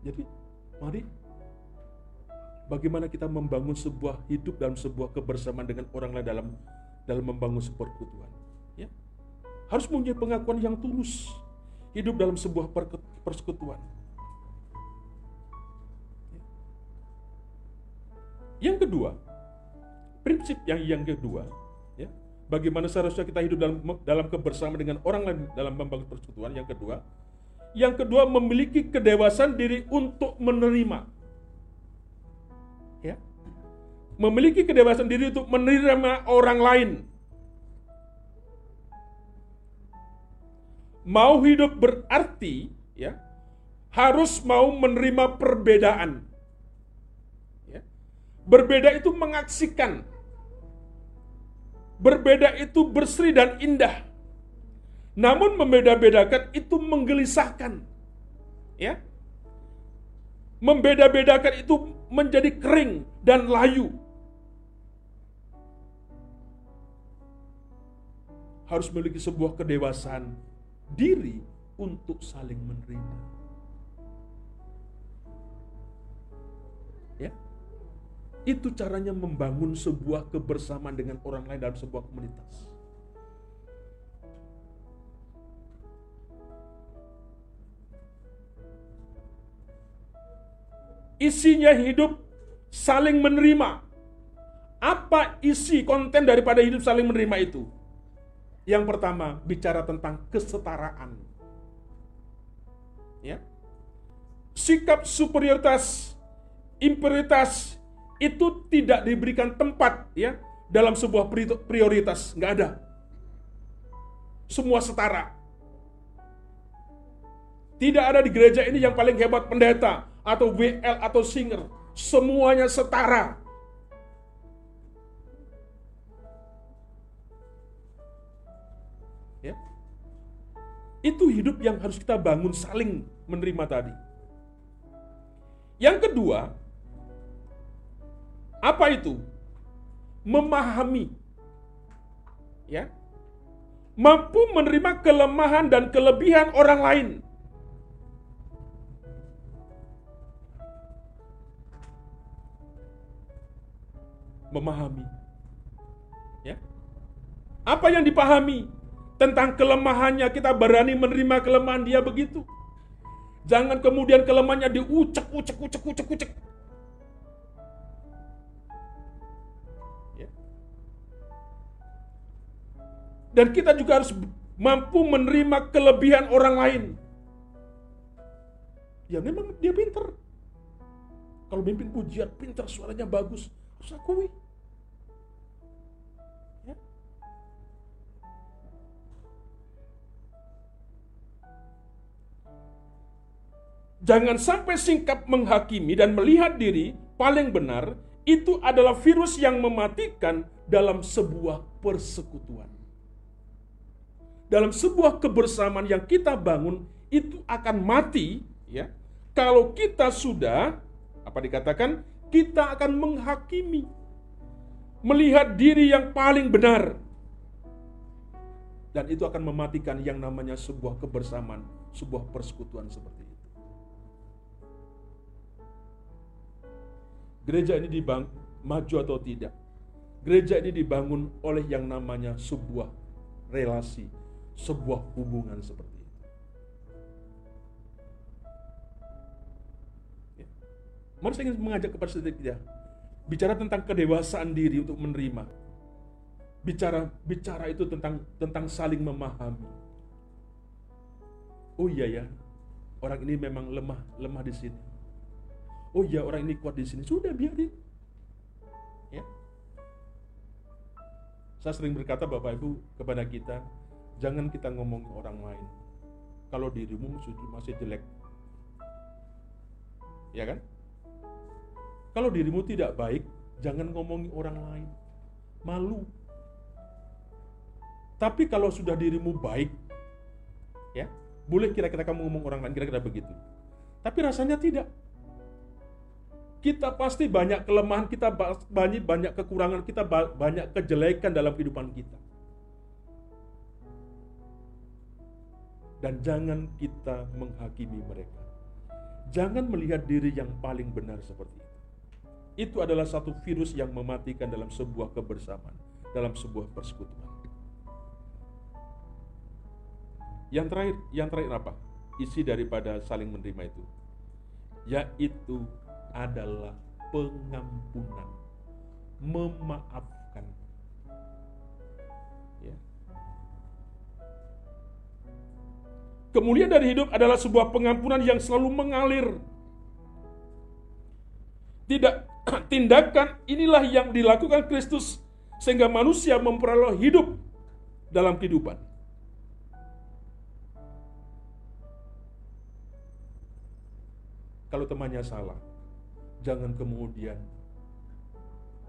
Jadi 0.00 0.22
mari 0.80 1.04
bagaimana 2.72 3.04
kita 3.04 3.28
membangun 3.28 3.76
sebuah 3.76 4.24
hidup 4.32 4.56
dalam 4.56 4.80
sebuah 4.80 5.12
kebersamaan 5.12 5.68
dengan 5.68 5.84
orang 5.92 6.16
lain 6.16 6.24
dalam 6.24 6.46
dalam 7.04 7.24
membangun 7.28 7.60
persekutuan 7.60 8.32
ya. 8.80 8.88
Harus 9.68 9.84
punya 9.84 10.16
pengakuan 10.16 10.56
yang 10.56 10.80
tulus 10.80 11.28
hidup 11.96 12.14
dalam 12.18 12.36
sebuah 12.38 12.70
persekutuan 13.26 13.80
ya. 16.32 16.42
yang 18.70 18.76
kedua 18.78 19.18
Prinsip 20.20 20.60
yang 20.68 20.80
yang 20.84 21.02
kedua, 21.08 21.48
ya, 21.96 22.04
bagaimana 22.52 22.92
seharusnya 22.92 23.24
kita 23.24 23.40
hidup 23.40 23.56
dalam 23.56 23.76
dalam 24.04 24.26
kebersamaan 24.28 24.76
dengan 24.76 24.98
orang 25.00 25.22
lain 25.24 25.38
dalam 25.56 25.72
membangun 25.80 26.04
persekutuan. 26.04 26.52
Yang 26.52 26.76
kedua, 26.76 27.00
yang 27.72 27.96
kedua 27.96 28.28
memiliki 28.28 28.84
kedewasaan 28.84 29.56
diri 29.56 29.88
untuk 29.88 30.36
menerima. 30.36 31.08
Ya. 33.00 33.16
Memiliki 34.20 34.68
kedewasaan 34.68 35.08
diri 35.08 35.32
untuk 35.32 35.48
menerima 35.48 36.28
orang 36.28 36.58
lain. 36.60 36.90
Mau 41.04 41.40
hidup 41.42 41.80
berarti 41.80 42.68
ya 42.92 43.16
harus 43.90 44.40
mau 44.44 44.70
menerima 44.70 45.40
perbedaan. 45.40 46.24
Ya. 47.66 47.80
Berbeda 48.44 48.94
itu 48.94 49.10
mengaksikan 49.10 50.04
Berbeda 52.00 52.56
itu 52.56 52.88
berseri 52.88 53.30
dan 53.36 53.60
indah. 53.60 54.08
Namun 55.12 55.60
membeda-bedakan 55.60 56.48
itu 56.56 56.80
menggelisahkan. 56.80 57.84
Ya. 58.80 59.04
Membeda-bedakan 60.64 61.60
itu 61.60 61.92
menjadi 62.08 62.56
kering 62.56 63.04
dan 63.20 63.52
layu. 63.52 63.92
Harus 68.64 68.88
memiliki 68.88 69.20
sebuah 69.20 69.60
kedewasaan 69.60 70.32
diri 70.94 71.40
untuk 71.80 72.20
saling 72.20 72.58
menerima. 72.60 73.18
Ya. 77.20 77.32
Itu 78.48 78.72
caranya 78.72 79.12
membangun 79.12 79.76
sebuah 79.76 80.32
kebersamaan 80.32 80.96
dengan 80.96 81.20
orang 81.24 81.44
lain 81.44 81.60
dalam 81.60 81.76
sebuah 81.76 82.04
komunitas. 82.08 82.70
Isinya 91.20 91.76
hidup 91.76 92.16
saling 92.72 93.20
menerima. 93.20 93.84
Apa 94.80 95.36
isi 95.44 95.84
konten 95.84 96.24
daripada 96.24 96.64
hidup 96.64 96.80
saling 96.80 97.04
menerima 97.04 97.36
itu? 97.44 97.68
Yang 98.68 98.84
pertama, 98.86 99.40
bicara 99.44 99.82
tentang 99.82 100.20
kesetaraan. 100.28 101.16
Ya. 103.24 103.40
Sikap 104.52 105.08
superioritas, 105.08 106.14
imperitas, 106.80 107.80
itu 108.20 108.68
tidak 108.68 109.08
diberikan 109.08 109.56
tempat 109.56 110.04
ya 110.12 110.36
dalam 110.68 110.92
sebuah 110.92 111.32
prioritas, 111.64 112.36
nggak 112.36 112.52
ada. 112.60 112.68
Semua 114.44 114.84
setara. 114.84 115.32
Tidak 117.80 118.04
ada 118.04 118.20
di 118.20 118.28
gereja 118.28 118.60
ini 118.68 118.84
yang 118.84 118.92
paling 118.92 119.16
hebat 119.16 119.48
pendeta 119.48 120.04
atau 120.20 120.52
WL 120.52 121.00
atau 121.00 121.24
singer. 121.24 121.64
Semuanya 121.96 122.68
setara. 122.68 123.39
Itu 131.00 131.32
hidup 131.32 131.56
yang 131.64 131.80
harus 131.80 131.96
kita 131.96 132.20
bangun 132.20 132.52
saling 132.52 133.08
menerima 133.24 133.64
tadi. 133.64 133.94
Yang 135.80 136.12
kedua, 136.12 136.52
apa 138.60 138.92
itu? 138.92 139.16
Memahami. 140.20 141.08
Ya. 142.68 142.92
Mampu 143.96 144.44
menerima 144.52 145.00
kelemahan 145.00 145.72
dan 145.72 145.88
kelebihan 145.88 146.52
orang 146.52 146.80
lain. 146.84 147.08
Memahami. 154.52 155.08
Ya. 156.44 156.60
Apa 157.64 157.88
yang 157.88 158.04
dipahami? 158.04 158.68
Tentang 159.20 159.52
kelemahannya, 159.52 160.32
kita 160.32 160.56
berani 160.56 160.96
menerima 160.96 161.44
kelemahan 161.44 161.84
dia 161.84 162.00
begitu. 162.00 162.40
Jangan 163.44 163.84
kemudian 163.84 164.24
kelemahannya 164.24 164.72
diucek, 164.72 165.28
ucek, 165.28 165.60
ucek, 165.60 165.82
ucek, 165.84 166.06
ucek. 166.08 166.30
Ya. 170.16 170.28
Dan 173.36 173.52
kita 173.52 173.76
juga 173.76 174.00
harus 174.00 174.16
mampu 174.56 175.04
menerima 175.04 175.68
kelebihan 175.68 176.32
orang 176.32 176.56
lain. 176.56 176.82
Ya 179.12 179.20
memang 179.20 179.52
dia 179.60 179.76
pinter. 179.76 180.16
Kalau 181.52 181.60
mimpin 181.66 181.92
pujian, 181.92 182.30
pinter, 182.40 182.64
suaranya 182.70 183.04
bagus. 183.04 183.52
Harus 183.82 183.92
akui. 184.00 184.32
Jangan 194.00 194.40
sampai 194.40 194.80
singkap 194.80 195.28
menghakimi 195.28 195.92
dan 195.92 196.16
melihat 196.16 196.56
diri 196.56 196.96
paling 197.20 197.52
benar 197.52 198.00
itu 198.24 198.56
adalah 198.64 198.96
virus 198.96 199.36
yang 199.36 199.60
mematikan 199.60 200.48
dalam 200.64 201.04
sebuah 201.04 201.60
persekutuan. 201.84 202.68
Dalam 204.48 204.72
sebuah 204.72 205.20
kebersamaan 205.20 205.84
yang 205.86 206.02
kita 206.08 206.34
bangun 206.34 206.88
itu 207.12 207.44
akan 207.44 207.76
mati 207.84 208.40
ya. 208.66 208.88
Kalau 209.36 209.76
kita 209.76 210.10
sudah 210.10 210.80
apa 211.22 211.38
dikatakan 211.38 212.02
kita 212.32 212.72
akan 212.74 212.90
menghakimi 212.96 213.86
melihat 215.04 215.54
diri 215.54 215.92
yang 215.92 216.10
paling 216.10 216.50
benar 216.50 216.98
dan 218.90 219.06
itu 219.06 219.22
akan 219.22 219.42
mematikan 219.54 220.02
yang 220.02 220.18
namanya 220.18 220.58
sebuah 220.58 220.98
kebersamaan, 220.98 221.62
sebuah 221.94 222.26
persekutuan 222.34 222.90
seperti 222.90 223.22
itu. 223.22 223.29
Gereja 227.50 227.74
ini 227.82 227.90
dibangun 227.90 228.30
maju 228.62 228.94
atau 229.02 229.18
tidak. 229.18 229.50
Gereja 230.22 230.62
ini 230.62 230.70
dibangun 230.70 231.34
oleh 231.42 231.66
yang 231.66 231.82
namanya 231.82 232.38
sebuah 232.38 232.86
relasi, 233.50 234.06
sebuah 234.54 235.18
hubungan 235.18 235.58
seperti 235.58 235.98
itu. 235.98 236.16
Ya. 240.38 240.46
Mari 241.18 241.34
saya 241.34 241.44
ingin 241.50 241.58
mengajak 241.58 241.90
kepada 241.90 242.10
setiap 242.14 242.38
kita 242.38 242.54
bicara 243.26 243.58
tentang 243.58 243.82
kedewasaan 243.82 244.54
diri 244.54 244.86
untuk 244.86 245.02
menerima. 245.02 245.42
Bicara 246.62 247.10
bicara 247.26 247.66
itu 247.66 247.82
tentang 247.82 248.22
tentang 248.38 248.70
saling 248.70 249.02
memahami. 249.02 249.66
Oh 251.74 251.90
iya 251.90 252.22
ya, 252.22 252.24
orang 253.02 253.18
ini 253.26 253.34
memang 253.34 253.74
lemah 253.74 253.98
lemah 254.22 254.46
di 254.46 254.54
sini 254.54 254.90
oh 255.94 256.04
ya 256.06 256.22
orang 256.22 256.46
ini 256.46 256.54
kuat 256.58 256.78
di 256.78 256.86
sini. 256.86 257.02
Sudah 257.02 257.34
biarin. 257.34 257.70
Ya. 259.10 259.24
Saya 261.60 261.74
sering 261.74 261.92
berkata 261.92 262.24
bapak 262.24 262.56
ibu 262.56 262.78
kepada 262.94 263.26
kita 263.26 263.62
jangan 264.22 264.52
kita 264.52 264.70
ngomong 264.70 265.02
orang 265.16 265.38
lain. 265.40 265.66
Kalau 266.50 266.70
dirimu 266.70 267.18
masih 267.54 267.74
jelek. 267.78 268.02
Ya 270.30 270.46
kan? 270.46 270.58
Kalau 272.10 272.30
dirimu 272.30 272.62
tidak 272.66 272.94
baik 272.98 273.22
jangan 273.62 273.90
ngomongi 273.90 274.30
orang 274.34 274.56
lain. 274.58 274.88
Malu. 275.62 276.06
Tapi 278.20 278.50
kalau 278.50 278.68
sudah 278.68 278.98
dirimu 278.98 279.40
baik 279.40 279.72
ya 280.92 281.06
boleh 281.46 281.72
kira-kira 281.72 282.02
kamu 282.04 282.26
ngomong 282.26 282.42
orang 282.44 282.60
lain 282.66 282.74
kira-kira 282.74 283.00
begitu. 283.00 283.32
Tapi 284.00 284.18
rasanya 284.20 284.56
tidak 284.60 284.86
kita 286.60 286.92
pasti 286.92 287.24
banyak 287.24 287.64
kelemahan, 287.64 288.04
kita 288.04 288.28
banyak 288.68 289.00
banyak 289.04 289.32
kekurangan, 289.32 289.80
kita 289.80 290.04
banyak 290.36 290.76
kejelekan 290.76 291.32
dalam 291.32 291.56
kehidupan 291.56 291.88
kita. 291.96 292.18
Dan 296.00 296.20
jangan 296.24 296.68
kita 296.80 297.28
menghakimi 297.36 298.00
mereka. 298.04 298.40
Jangan 299.32 299.68
melihat 299.68 300.04
diri 300.04 300.32
yang 300.32 300.48
paling 300.60 300.88
benar 300.92 301.20
seperti 301.24 301.60
itu. 301.60 301.76
Itu 302.68 302.76
adalah 302.84 303.08
satu 303.08 303.32
virus 303.40 303.72
yang 303.72 303.92
mematikan 303.92 304.48
dalam 304.48 304.68
sebuah 304.68 305.16
kebersamaan, 305.16 305.76
dalam 306.12 306.36
sebuah 306.36 306.72
persekutuan. 306.76 307.28
Yang 310.50 310.66
terakhir, 310.66 310.96
yang 311.14 311.28
terakhir 311.30 311.52
apa? 311.56 311.72
Isi 312.20 312.42
daripada 312.42 313.00
saling 313.06 313.30
menerima 313.30 313.70
itu, 313.70 313.84
yaitu 314.90 315.62
adalah 316.14 316.74
pengampunan, 317.10 318.28
memaafkan. 319.22 320.44
Ya. 322.62 322.76
Kemuliaan 326.30 326.70
dari 326.70 326.94
hidup 326.94 327.10
adalah 327.10 327.34
sebuah 327.34 327.74
pengampunan 327.74 328.22
yang 328.22 328.38
selalu 328.38 328.68
mengalir. 328.70 329.26
Tidak 331.90 332.14
tindakan 332.72 333.42
inilah 333.50 333.82
yang 333.82 334.14
dilakukan 334.14 334.70
Kristus 334.70 335.18
sehingga 335.58 335.90
manusia 335.90 336.38
memperoleh 336.38 336.96
hidup 336.96 337.34
dalam 338.08 338.38
kehidupan. 338.38 338.78
Kalau 344.70 344.86
temannya 344.86 345.18
salah, 345.26 345.58
jangan 346.40 346.72
kemudian 346.76 347.36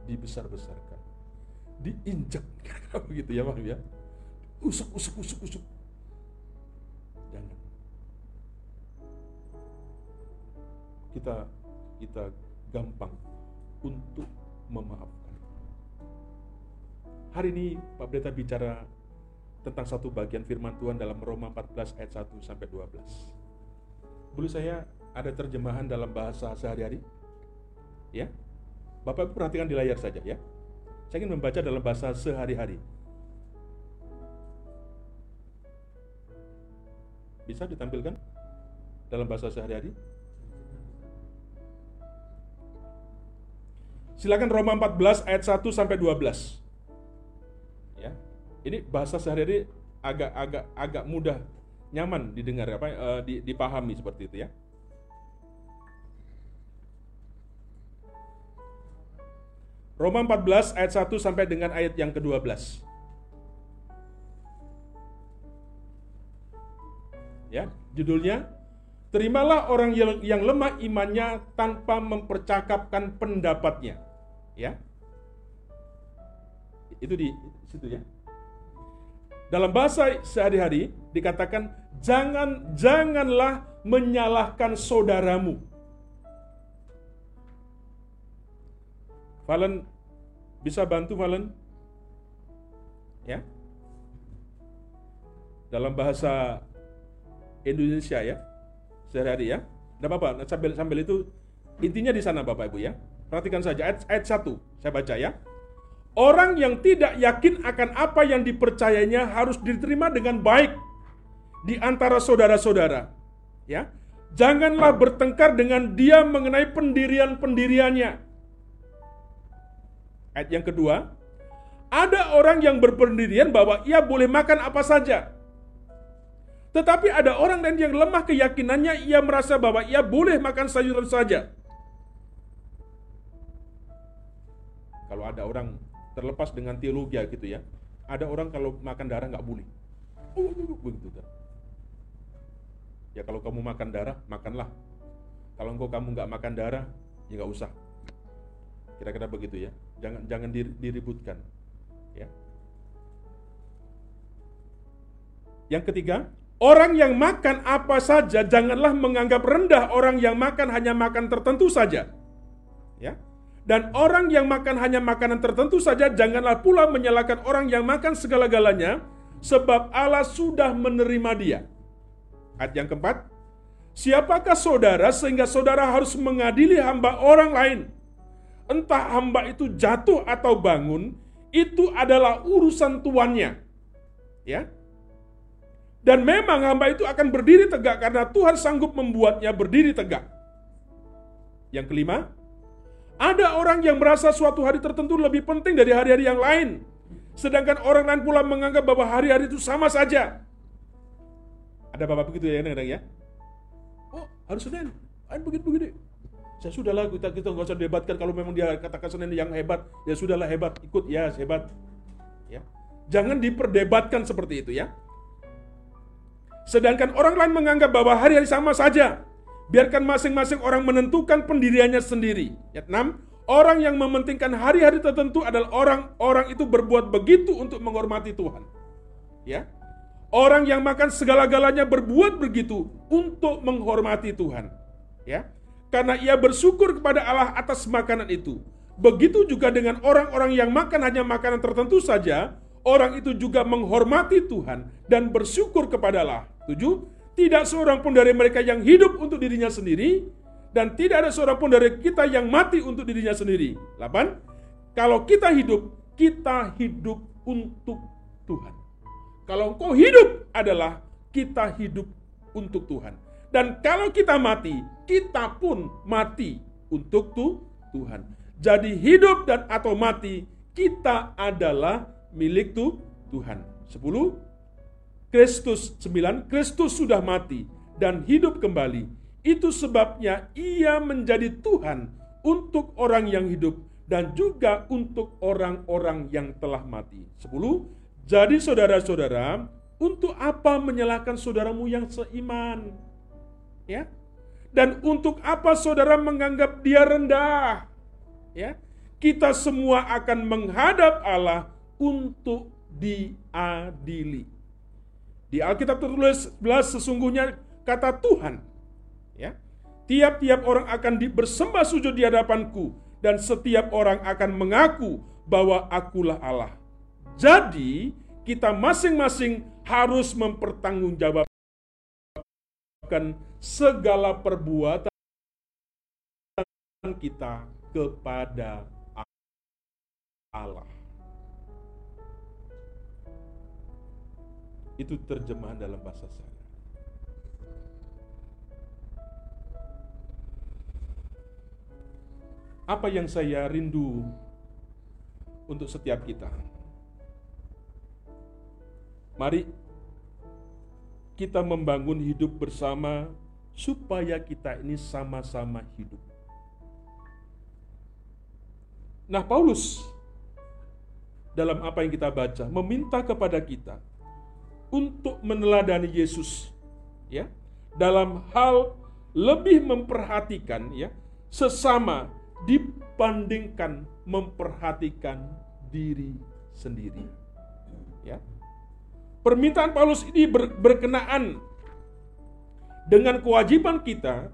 dibesar-besarkan, 0.07 0.99
diinjak, 1.83 2.43
begitu 3.07 3.31
ya, 3.35 3.43
Bang 3.45 3.59
ya. 3.61 3.77
Usuk, 4.61 4.93
usuk, 4.93 5.25
usuk, 5.25 5.39
usuk. 5.41 5.63
Jangan. 7.33 7.57
Kita 11.11 11.35
kita 11.97 12.23
gampang 12.69 13.13
untuk 13.81 14.29
memaafkan. 14.69 15.35
Hari 17.31 17.49
ini 17.51 17.67
Pak 17.97 18.07
Pendeta 18.11 18.31
bicara 18.31 18.71
tentang 19.61 19.85
satu 19.85 20.09
bagian 20.09 20.45
firman 20.45 20.77
Tuhan 20.77 20.97
dalam 20.97 21.17
Roma 21.21 21.53
14 21.53 21.97
ayat 22.01 22.11
1 22.25 22.41
sampai 22.41 22.65
12. 22.69 24.35
Boleh 24.37 24.51
saya 24.51 24.85
ada 25.11 25.31
terjemahan 25.33 25.85
dalam 25.85 26.09
bahasa 26.09 26.53
sehari-hari? 26.55 27.01
Ya. 28.11 28.27
Bapak 29.01 29.33
perhatikan 29.33 29.65
di 29.65 29.73
layar 29.73 29.97
saja 29.97 30.21
ya. 30.21 30.37
Saya 31.09 31.23
ingin 31.23 31.35
membaca 31.35 31.59
dalam 31.59 31.81
bahasa 31.83 32.13
sehari-hari. 32.15 32.79
Bisa 37.43 37.67
ditampilkan 37.67 38.15
dalam 39.11 39.27
bahasa 39.27 39.51
sehari-hari? 39.51 39.91
Silakan 44.15 44.53
Roma 44.53 44.77
14 44.77 45.25
ayat 45.25 45.43
1 45.43 45.65
sampai 45.73 45.97
12. 45.97 46.61
Ya. 47.97 48.13
Ini 48.61 48.85
bahasa 48.85 49.17
sehari-hari 49.17 49.65
agak 50.05 50.31
agak 50.33 50.63
agak 50.77 51.03
mudah 51.09 51.37
nyaman 51.91 52.31
didengar 52.31 52.69
apa 52.71 52.87
uh, 52.93 53.19
dipahami 53.25 53.97
seperti 53.97 54.29
itu 54.29 54.35
ya. 54.45 54.49
Roma 60.01 60.25
14 60.25 60.73
ayat 60.81 60.91
1 60.97 61.13
sampai 61.21 61.45
dengan 61.45 61.69
ayat 61.69 61.93
yang 61.93 62.09
ke-12. 62.09 62.81
Ya, 67.53 67.69
judulnya 67.93 68.49
Terimalah 69.11 69.67
orang 69.67 69.91
yang, 70.23 70.23
lemah 70.23 70.79
imannya 70.79 71.43
tanpa 71.59 71.99
mempercakapkan 71.99 73.19
pendapatnya. 73.19 73.99
Ya. 74.55 74.79
Itu 77.03 77.19
di 77.19 77.35
situ 77.67 77.91
ya. 77.91 77.99
Dalam 79.51 79.67
bahasa 79.75 80.23
sehari-hari 80.23 80.95
dikatakan 81.11 81.75
jangan 81.99 82.71
janganlah 82.71 83.67
menyalahkan 83.83 84.79
saudaramu. 84.79 85.59
Valen 89.43 89.90
bisa 90.61 90.85
bantu 90.85 91.17
Valen? 91.17 91.53
Ya. 93.25 93.41
Dalam 95.69 95.93
bahasa 95.93 96.61
Indonesia 97.65 98.21
ya. 98.21 98.37
Sehari-hari 99.11 99.53
ya. 99.53 99.59
Tidak 100.01 100.09
apa-apa, 100.09 100.49
sambil 100.49 100.73
sambil 100.73 101.05
itu 101.05 101.29
intinya 101.85 102.09
di 102.09 102.25
sana 102.25 102.41
Bapak 102.41 102.73
Ibu 102.73 102.81
ya. 102.81 102.97
Perhatikan 103.29 103.61
saja 103.61 103.85
ayat, 103.85 104.01
ayat 104.09 104.25
1, 104.25 104.57
saya 104.81 104.91
baca 104.91 105.13
ya. 105.13 105.31
Orang 106.17 106.59
yang 106.59 106.83
tidak 106.83 107.15
yakin 107.21 107.63
akan 107.63 107.95
apa 107.95 108.27
yang 108.27 108.43
dipercayainya 108.43 109.31
harus 109.31 109.55
diterima 109.61 110.11
dengan 110.11 110.43
baik 110.43 110.75
di 111.63 111.79
antara 111.79 112.19
saudara-saudara. 112.19 113.13
Ya, 113.69 113.93
janganlah 114.35 114.97
bertengkar 114.97 115.55
dengan 115.55 115.95
dia 115.95 116.25
mengenai 116.25 116.73
pendirian-pendiriannya. 116.75 118.30
Ayat 120.31 120.49
yang 120.51 120.63
kedua, 120.63 121.11
ada 121.91 122.39
orang 122.39 122.63
yang 122.63 122.79
berpendirian 122.79 123.51
bahwa 123.51 123.83
ia 123.83 123.99
boleh 123.99 124.31
makan 124.31 124.63
apa 124.63 124.79
saja. 124.79 125.35
Tetapi 126.71 127.11
ada 127.11 127.35
orang 127.35 127.59
lain 127.59 127.77
yang 127.83 127.91
lemah 127.91 128.23
keyakinannya, 128.23 129.03
ia 129.03 129.19
merasa 129.19 129.59
bahwa 129.59 129.83
ia 129.83 129.99
boleh 129.99 130.39
makan 130.39 130.71
sayuran 130.71 131.03
saja. 131.03 131.51
Kalau 135.11 135.27
ada 135.27 135.43
orang 135.43 135.75
terlepas 136.15 136.55
dengan 136.55 136.79
teologi 136.79 137.19
gitu 137.27 137.43
ya. 137.43 137.59
Ada 138.07 138.23
orang 138.23 138.55
kalau 138.55 138.79
makan 138.79 139.07
darah 139.11 139.27
nggak 139.27 139.43
boleh. 139.43 139.67
Oh, 140.39 140.47
begitu 140.79 141.11
kan. 141.11 141.27
Ya 143.11 143.27
kalau 143.27 143.43
kamu 143.43 143.59
makan 143.59 143.91
darah, 143.91 144.15
makanlah. 144.31 144.71
Kalau 145.59 145.75
engkau 145.75 145.91
kamu 145.91 146.15
nggak 146.15 146.31
makan 146.31 146.53
darah, 146.55 146.83
ya 147.27 147.35
nggak 147.35 147.51
usah. 147.51 147.71
Kira-kira 148.95 149.27
begitu 149.27 149.67
ya. 149.67 149.71
Jangan 150.01 150.21
jangan 150.25 150.49
diributkan. 150.53 151.37
Ya. 152.17 152.27
Yang 155.69 155.93
ketiga, 155.93 156.27
orang 156.57 156.97
yang 156.97 157.15
makan 157.15 157.61
apa 157.63 158.01
saja 158.01 158.43
janganlah 158.43 158.91
menganggap 158.91 159.45
rendah 159.45 159.93
orang 159.93 160.17
yang 160.17 160.35
makan 160.35 160.73
hanya 160.73 160.91
makan 160.97 161.29
tertentu 161.29 161.69
saja. 161.69 162.09
Ya. 162.97 163.15
Dan 163.61 163.93
orang 163.93 164.33
yang 164.33 164.49
makan 164.49 164.73
hanya 164.81 164.97
makanan 164.97 165.37
tertentu 165.37 165.77
saja, 165.77 166.09
janganlah 166.09 166.65
pula 166.65 166.89
menyalahkan 166.89 167.45
orang 167.45 167.69
yang 167.69 167.85
makan 167.85 168.17
segala-galanya, 168.17 169.05
sebab 169.37 169.93
Allah 169.93 170.25
sudah 170.25 170.73
menerima 170.73 171.31
dia. 171.37 171.59
Ayat 172.57 172.73
yang 172.73 172.87
keempat, 172.89 173.29
siapakah 173.93 174.57
saudara 174.57 175.13
sehingga 175.13 175.45
saudara 175.45 175.93
harus 175.93 176.17
mengadili 176.17 176.81
hamba 176.81 177.21
orang 177.21 177.51
lain? 177.53 177.79
Entah 178.69 179.17
hamba 179.17 179.47
itu 179.49 179.71
jatuh 179.73 180.25
atau 180.25 180.57
bangun, 180.57 181.15
itu 181.53 181.89
adalah 181.95 182.43
urusan 182.43 183.01
tuannya. 183.01 183.59
Ya, 184.41 184.65
dan 186.01 186.25
memang 186.25 186.65
hamba 186.65 186.89
itu 186.89 187.05
akan 187.05 187.29
berdiri 187.29 187.69
tegak 187.69 188.01
karena 188.01 188.25
Tuhan 188.25 188.57
sanggup 188.57 188.97
membuatnya 188.97 189.53
berdiri 189.53 189.93
tegak. 189.93 190.25
Yang 191.69 191.93
kelima, 191.93 192.33
ada 193.21 193.53
orang 193.53 193.85
yang 193.85 194.01
merasa 194.01 194.33
suatu 194.33 194.65
hari 194.65 194.81
tertentu 194.81 195.13
lebih 195.13 195.45
penting 195.45 195.77
dari 195.77 195.93
hari-hari 195.93 196.25
yang 196.25 196.41
lain. 196.41 196.81
Sedangkan 197.37 197.85
orang 197.85 198.09
lain 198.09 198.21
pula 198.25 198.41
menganggap 198.41 198.81
bahwa 198.81 199.05
hari-hari 199.05 199.45
itu 199.45 199.61
sama 199.61 199.87
saja. 199.93 200.41
Ada 201.93 202.09
bapak 202.09 202.33
begitu 202.33 202.49
ya 202.49 202.65
kadang 202.65 202.89
ya? 202.89 202.99
Oh, 204.09 204.25
harus 204.49 204.65
Senin. 204.65 204.89
Ayo 205.29 205.39
begini-begini. 205.45 205.93
Saya 206.61 206.77
sudahlah 206.77 207.09
kita 207.09 207.33
kita 207.33 207.49
nggak 207.49 207.73
usah 207.73 207.77
debatkan 207.77 208.15
kalau 208.21 208.37
memang 208.37 208.53
dia 208.53 208.77
katakan 208.77 209.09
Senin 209.09 209.33
yang 209.33 209.49
hebat, 209.49 209.81
ya 210.05 210.13
sudahlah 210.13 210.45
hebat, 210.45 210.77
ikut 210.85 211.09
ya 211.09 211.33
hebat. 211.33 211.65
Ya. 212.53 212.61
Jangan 213.09 213.41
diperdebatkan 213.41 214.29
seperti 214.29 214.61
itu 214.61 214.71
ya. 214.77 214.93
Sedangkan 216.69 217.17
orang 217.17 217.33
lain 217.33 217.53
menganggap 217.57 217.89
bahwa 217.89 218.13
hari-hari 218.13 218.45
sama 218.45 218.77
saja. 218.77 219.25
Biarkan 219.73 220.05
masing-masing 220.05 220.61
orang 220.61 220.85
menentukan 220.85 221.49
pendiriannya 221.49 221.97
sendiri. 221.97 222.53
Ayat 222.77 222.85
6. 222.85 223.49
Orang 223.49 223.81
yang 223.81 223.97
mementingkan 223.97 224.53
hari-hari 224.53 225.01
tertentu 225.01 225.41
adalah 225.41 225.73
orang-orang 225.73 226.53
itu 226.53 226.63
berbuat 226.67 227.09
begitu 227.09 227.57
untuk 227.57 227.81
menghormati 227.81 228.37
Tuhan. 228.37 228.61
Ya. 229.49 229.65
Orang 230.29 230.69
yang 230.69 230.85
makan 230.85 231.09
segala-galanya 231.09 231.89
berbuat 231.89 232.37
begitu 232.37 232.87
untuk 233.09 233.65
menghormati 233.65 234.31
Tuhan. 234.31 234.69
Ya. 235.25 235.49
Karena 235.91 236.15
ia 236.15 236.39
bersyukur 236.39 236.97
kepada 236.97 237.21
Allah 237.27 237.51
atas 237.53 237.83
makanan 237.83 238.31
itu. 238.31 238.63
Begitu 238.95 239.43
juga 239.43 239.67
dengan 239.69 239.99
orang-orang 240.01 240.55
yang 240.55 240.71
makan 240.71 241.03
hanya 241.03 241.21
makanan 241.27 241.59
tertentu 241.59 241.99
saja, 241.99 242.55
orang 242.87 243.19
itu 243.19 243.35
juga 243.35 243.67
menghormati 243.67 244.47
Tuhan 244.47 244.87
dan 245.11 245.27
bersyukur 245.29 245.91
kepada 245.91 246.23
Allah. 246.23 246.43
Tujuh, 246.71 247.05
tidak 247.35 247.67
seorang 247.67 247.99
pun 247.99 248.15
dari 248.15 248.31
mereka 248.31 248.63
yang 248.63 248.79
hidup 248.79 249.19
untuk 249.19 249.41
dirinya 249.41 249.67
sendiri, 249.67 250.23
dan 250.71 250.95
tidak 250.95 251.27
ada 251.27 251.31
seorang 251.35 251.59
pun 251.59 251.67
dari 251.67 251.99
kita 251.99 252.23
yang 252.31 252.47
mati 252.47 252.79
untuk 252.79 253.03
dirinya 253.03 253.35
sendiri. 253.35 253.75
8. 253.99 254.95
Kalau 254.95 255.27
kita 255.27 255.51
hidup, 255.51 255.91
kita 256.15 256.71
hidup 256.79 257.19
untuk 257.43 257.99
Tuhan. 258.47 258.73
Kalau 259.43 259.75
engkau 259.75 259.91
hidup 259.91 260.47
adalah 260.55 261.03
kita 261.35 261.75
hidup 261.75 262.07
untuk 262.55 262.87
Tuhan. 262.87 263.30
Dan 263.51 263.83
kalau 263.83 264.09
kita 264.09 264.39
mati, 264.39 264.79
kita 265.03 265.59
pun 265.59 265.91
mati 266.07 266.63
untuk 266.87 267.35
tu, 267.35 267.59
Tuhan. 267.91 268.23
Jadi 268.63 268.95
hidup 268.95 269.43
dan 269.43 269.67
atau 269.67 269.91
mati, 269.91 270.47
kita 270.71 271.35
adalah 271.35 272.07
milik 272.31 272.71
tu, 272.71 273.03
Tuhan. 273.27 273.59
10. 273.91 274.51
Kristus 275.31 275.95
9, 275.99 276.47
Kristus 276.47 276.95
sudah 276.95 277.19
mati 277.19 277.67
dan 277.99 278.23
hidup 278.23 278.63
kembali. 278.63 279.07
Itu 279.43 279.71
sebabnya 279.71 280.47
ia 280.55 280.99
menjadi 281.03 281.59
Tuhan 281.59 282.11
untuk 282.43 282.95
orang 282.95 283.27
yang 283.27 283.47
hidup 283.51 283.79
dan 284.07 284.35
juga 284.35 284.87
untuk 284.91 285.39
orang-orang 285.39 286.27
yang 286.31 286.51
telah 286.59 286.83
mati. 286.83 287.23
10. 287.39 287.51
Jadi 288.27 288.59
saudara-saudara, 288.59 289.67
untuk 289.99 290.35
apa 290.35 290.79
menyalahkan 290.79 291.39
saudaramu 291.39 291.87
yang 291.87 292.07
seiman? 292.11 293.10
Ya. 293.85 294.09
Dan 294.71 295.03
untuk 295.03 295.43
apa 295.43 295.75
saudara 295.75 296.15
menganggap 296.15 296.79
dia 296.81 297.03
rendah? 297.03 297.87
Ya. 298.55 298.79
Kita 299.21 299.53
semua 299.53 300.07
akan 300.17 300.49
menghadap 300.49 301.21
Allah 301.21 301.69
untuk 302.01 302.73
diadili. 302.89 304.49
Di 305.51 305.59
Alkitab 305.59 305.99
tertulis 305.99 306.49
belas 306.57 306.89
sesungguhnya 306.89 307.59
kata 307.83 308.17
Tuhan. 308.17 308.63
Ya. 309.35 309.59
Tiap-tiap 310.09 310.65
orang 310.65 310.87
akan 310.89 311.13
bersembah 311.31 311.85
sujud 311.85 312.15
di 312.17 312.25
hadapanku 312.25 312.95
dan 313.21 313.37
setiap 313.37 313.93
orang 313.93 314.19
akan 314.25 314.51
mengaku 314.57 315.21
bahwa 315.45 315.87
akulah 315.87 316.39
Allah. 316.41 316.73
Jadi, 317.37 318.11
kita 318.43 318.73
masing-masing 318.75 319.63
harus 319.85 320.33
mempertanggungjawabkan 323.11 323.35
segala 323.59 324.31
perbuatan 324.39 325.11
kita 327.19 327.67
kepada 327.91 328.87
Allah. 330.55 330.87
Itu 334.95 335.17
terjemahan 335.27 335.75
dalam 335.79 335.99
bahasa 335.99 336.27
saya. 336.29 336.55
Apa 342.85 343.07
yang 343.07 343.25
saya 343.25 343.71
rindu 343.71 344.27
untuk 345.65 345.87
setiap 345.87 346.27
kita? 346.27 346.51
Mari 349.39 349.63
kita 351.35 351.63
membangun 351.63 352.19
hidup 352.21 352.51
bersama 352.61 353.31
supaya 353.71 354.37
kita 354.37 354.77
ini 354.83 354.99
sama-sama 354.99 355.81
hidup. 355.97 356.19
Nah, 359.31 359.41
Paulus 359.47 360.03
dalam 361.51 361.83
apa 361.83 362.03
yang 362.03 362.11
kita 362.11 362.31
baca 362.31 362.65
meminta 362.71 363.19
kepada 363.23 363.59
kita 363.59 363.99
untuk 364.91 365.39
meneladani 365.43 366.07
Yesus 366.07 366.71
ya 367.27 367.47
dalam 367.95 368.43
hal 368.55 368.95
lebih 369.35 369.83
memperhatikan 369.83 370.91
ya 370.95 371.11
sesama 371.51 372.31
dibandingkan 372.67 374.07
memperhatikan 374.27 375.47
diri 375.91 376.35
sendiri 376.75 377.27
ya 378.23 378.39
permintaan 379.41 379.91
Paulus 379.93 380.25
ini 380.29 380.45
ber, 380.49 380.69
berkenaan 380.69 381.57
dengan 383.09 383.41
kewajiban 383.41 384.01
kita 384.01 384.49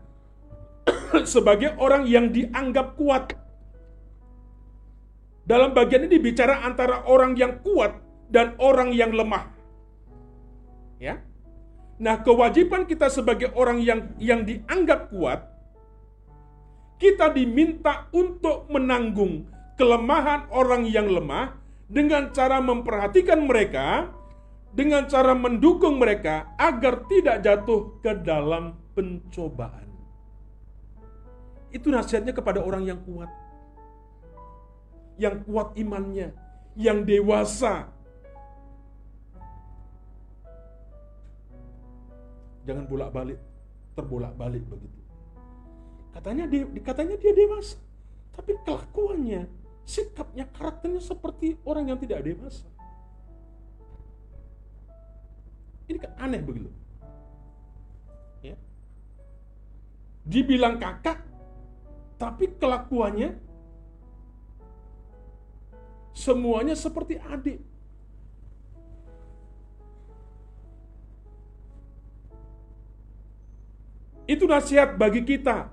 sebagai 1.34 1.76
orang 1.78 2.08
yang 2.08 2.32
dianggap 2.32 2.96
kuat. 2.96 3.36
Dalam 5.48 5.72
bagian 5.72 6.12
ini 6.12 6.20
bicara 6.20 6.64
antara 6.68 7.08
orang 7.08 7.40
yang 7.40 7.64
kuat 7.64 7.96
dan 8.28 8.56
orang 8.60 8.92
yang 8.92 9.16
lemah. 9.16 9.48
Ya. 11.00 11.24
Nah, 11.98 12.20
kewajiban 12.20 12.84
kita 12.84 13.08
sebagai 13.08 13.56
orang 13.56 13.80
yang 13.80 14.12
yang 14.20 14.44
dianggap 14.44 15.08
kuat 15.10 15.58
kita 16.98 17.30
diminta 17.32 18.10
untuk 18.12 18.66
menanggung 18.74 19.46
kelemahan 19.78 20.50
orang 20.50 20.90
yang 20.90 21.06
lemah 21.06 21.54
dengan 21.88 22.34
cara 22.34 22.58
memperhatikan 22.60 23.46
mereka, 23.46 24.10
dengan 24.72 25.08
cara 25.08 25.34
mendukung 25.34 25.98
mereka 25.98 26.54
agar 26.60 27.08
tidak 27.08 27.42
jatuh 27.44 27.98
ke 28.04 28.12
dalam 28.22 28.76
pencobaan. 28.94 29.88
Itu 31.72 31.92
nasihatnya 31.92 32.34
kepada 32.34 32.64
orang 32.64 32.88
yang 32.88 33.00
kuat. 33.04 33.30
Yang 35.18 35.44
kuat 35.50 35.74
imannya, 35.78 36.30
yang 36.78 37.04
dewasa. 37.04 37.90
Jangan 42.68 42.86
bolak-balik, 42.86 43.40
terbolak-balik 43.96 44.64
begitu. 44.68 45.00
Katanya 46.14 46.46
dia, 46.50 46.66
katanya 46.82 47.16
dia 47.18 47.34
dewasa, 47.34 47.78
tapi 48.34 48.58
kelakuannya, 48.66 49.46
sikapnya, 49.86 50.50
karakternya 50.50 51.02
seperti 51.02 51.62
orang 51.62 51.94
yang 51.94 52.00
tidak 52.02 52.26
dewasa. 52.26 52.66
Ini 55.88 55.98
kan 56.04 56.12
aneh 56.20 56.44
begitu. 56.44 56.68
Ya. 58.44 58.60
Dibilang 60.28 60.76
kakak, 60.76 61.24
tapi 62.20 62.52
kelakuannya 62.60 63.40
semuanya 66.12 66.76
seperti 66.76 67.16
adik. 67.24 67.64
Itu 74.28 74.44
nasihat 74.44 75.00
bagi 75.00 75.24
kita. 75.24 75.72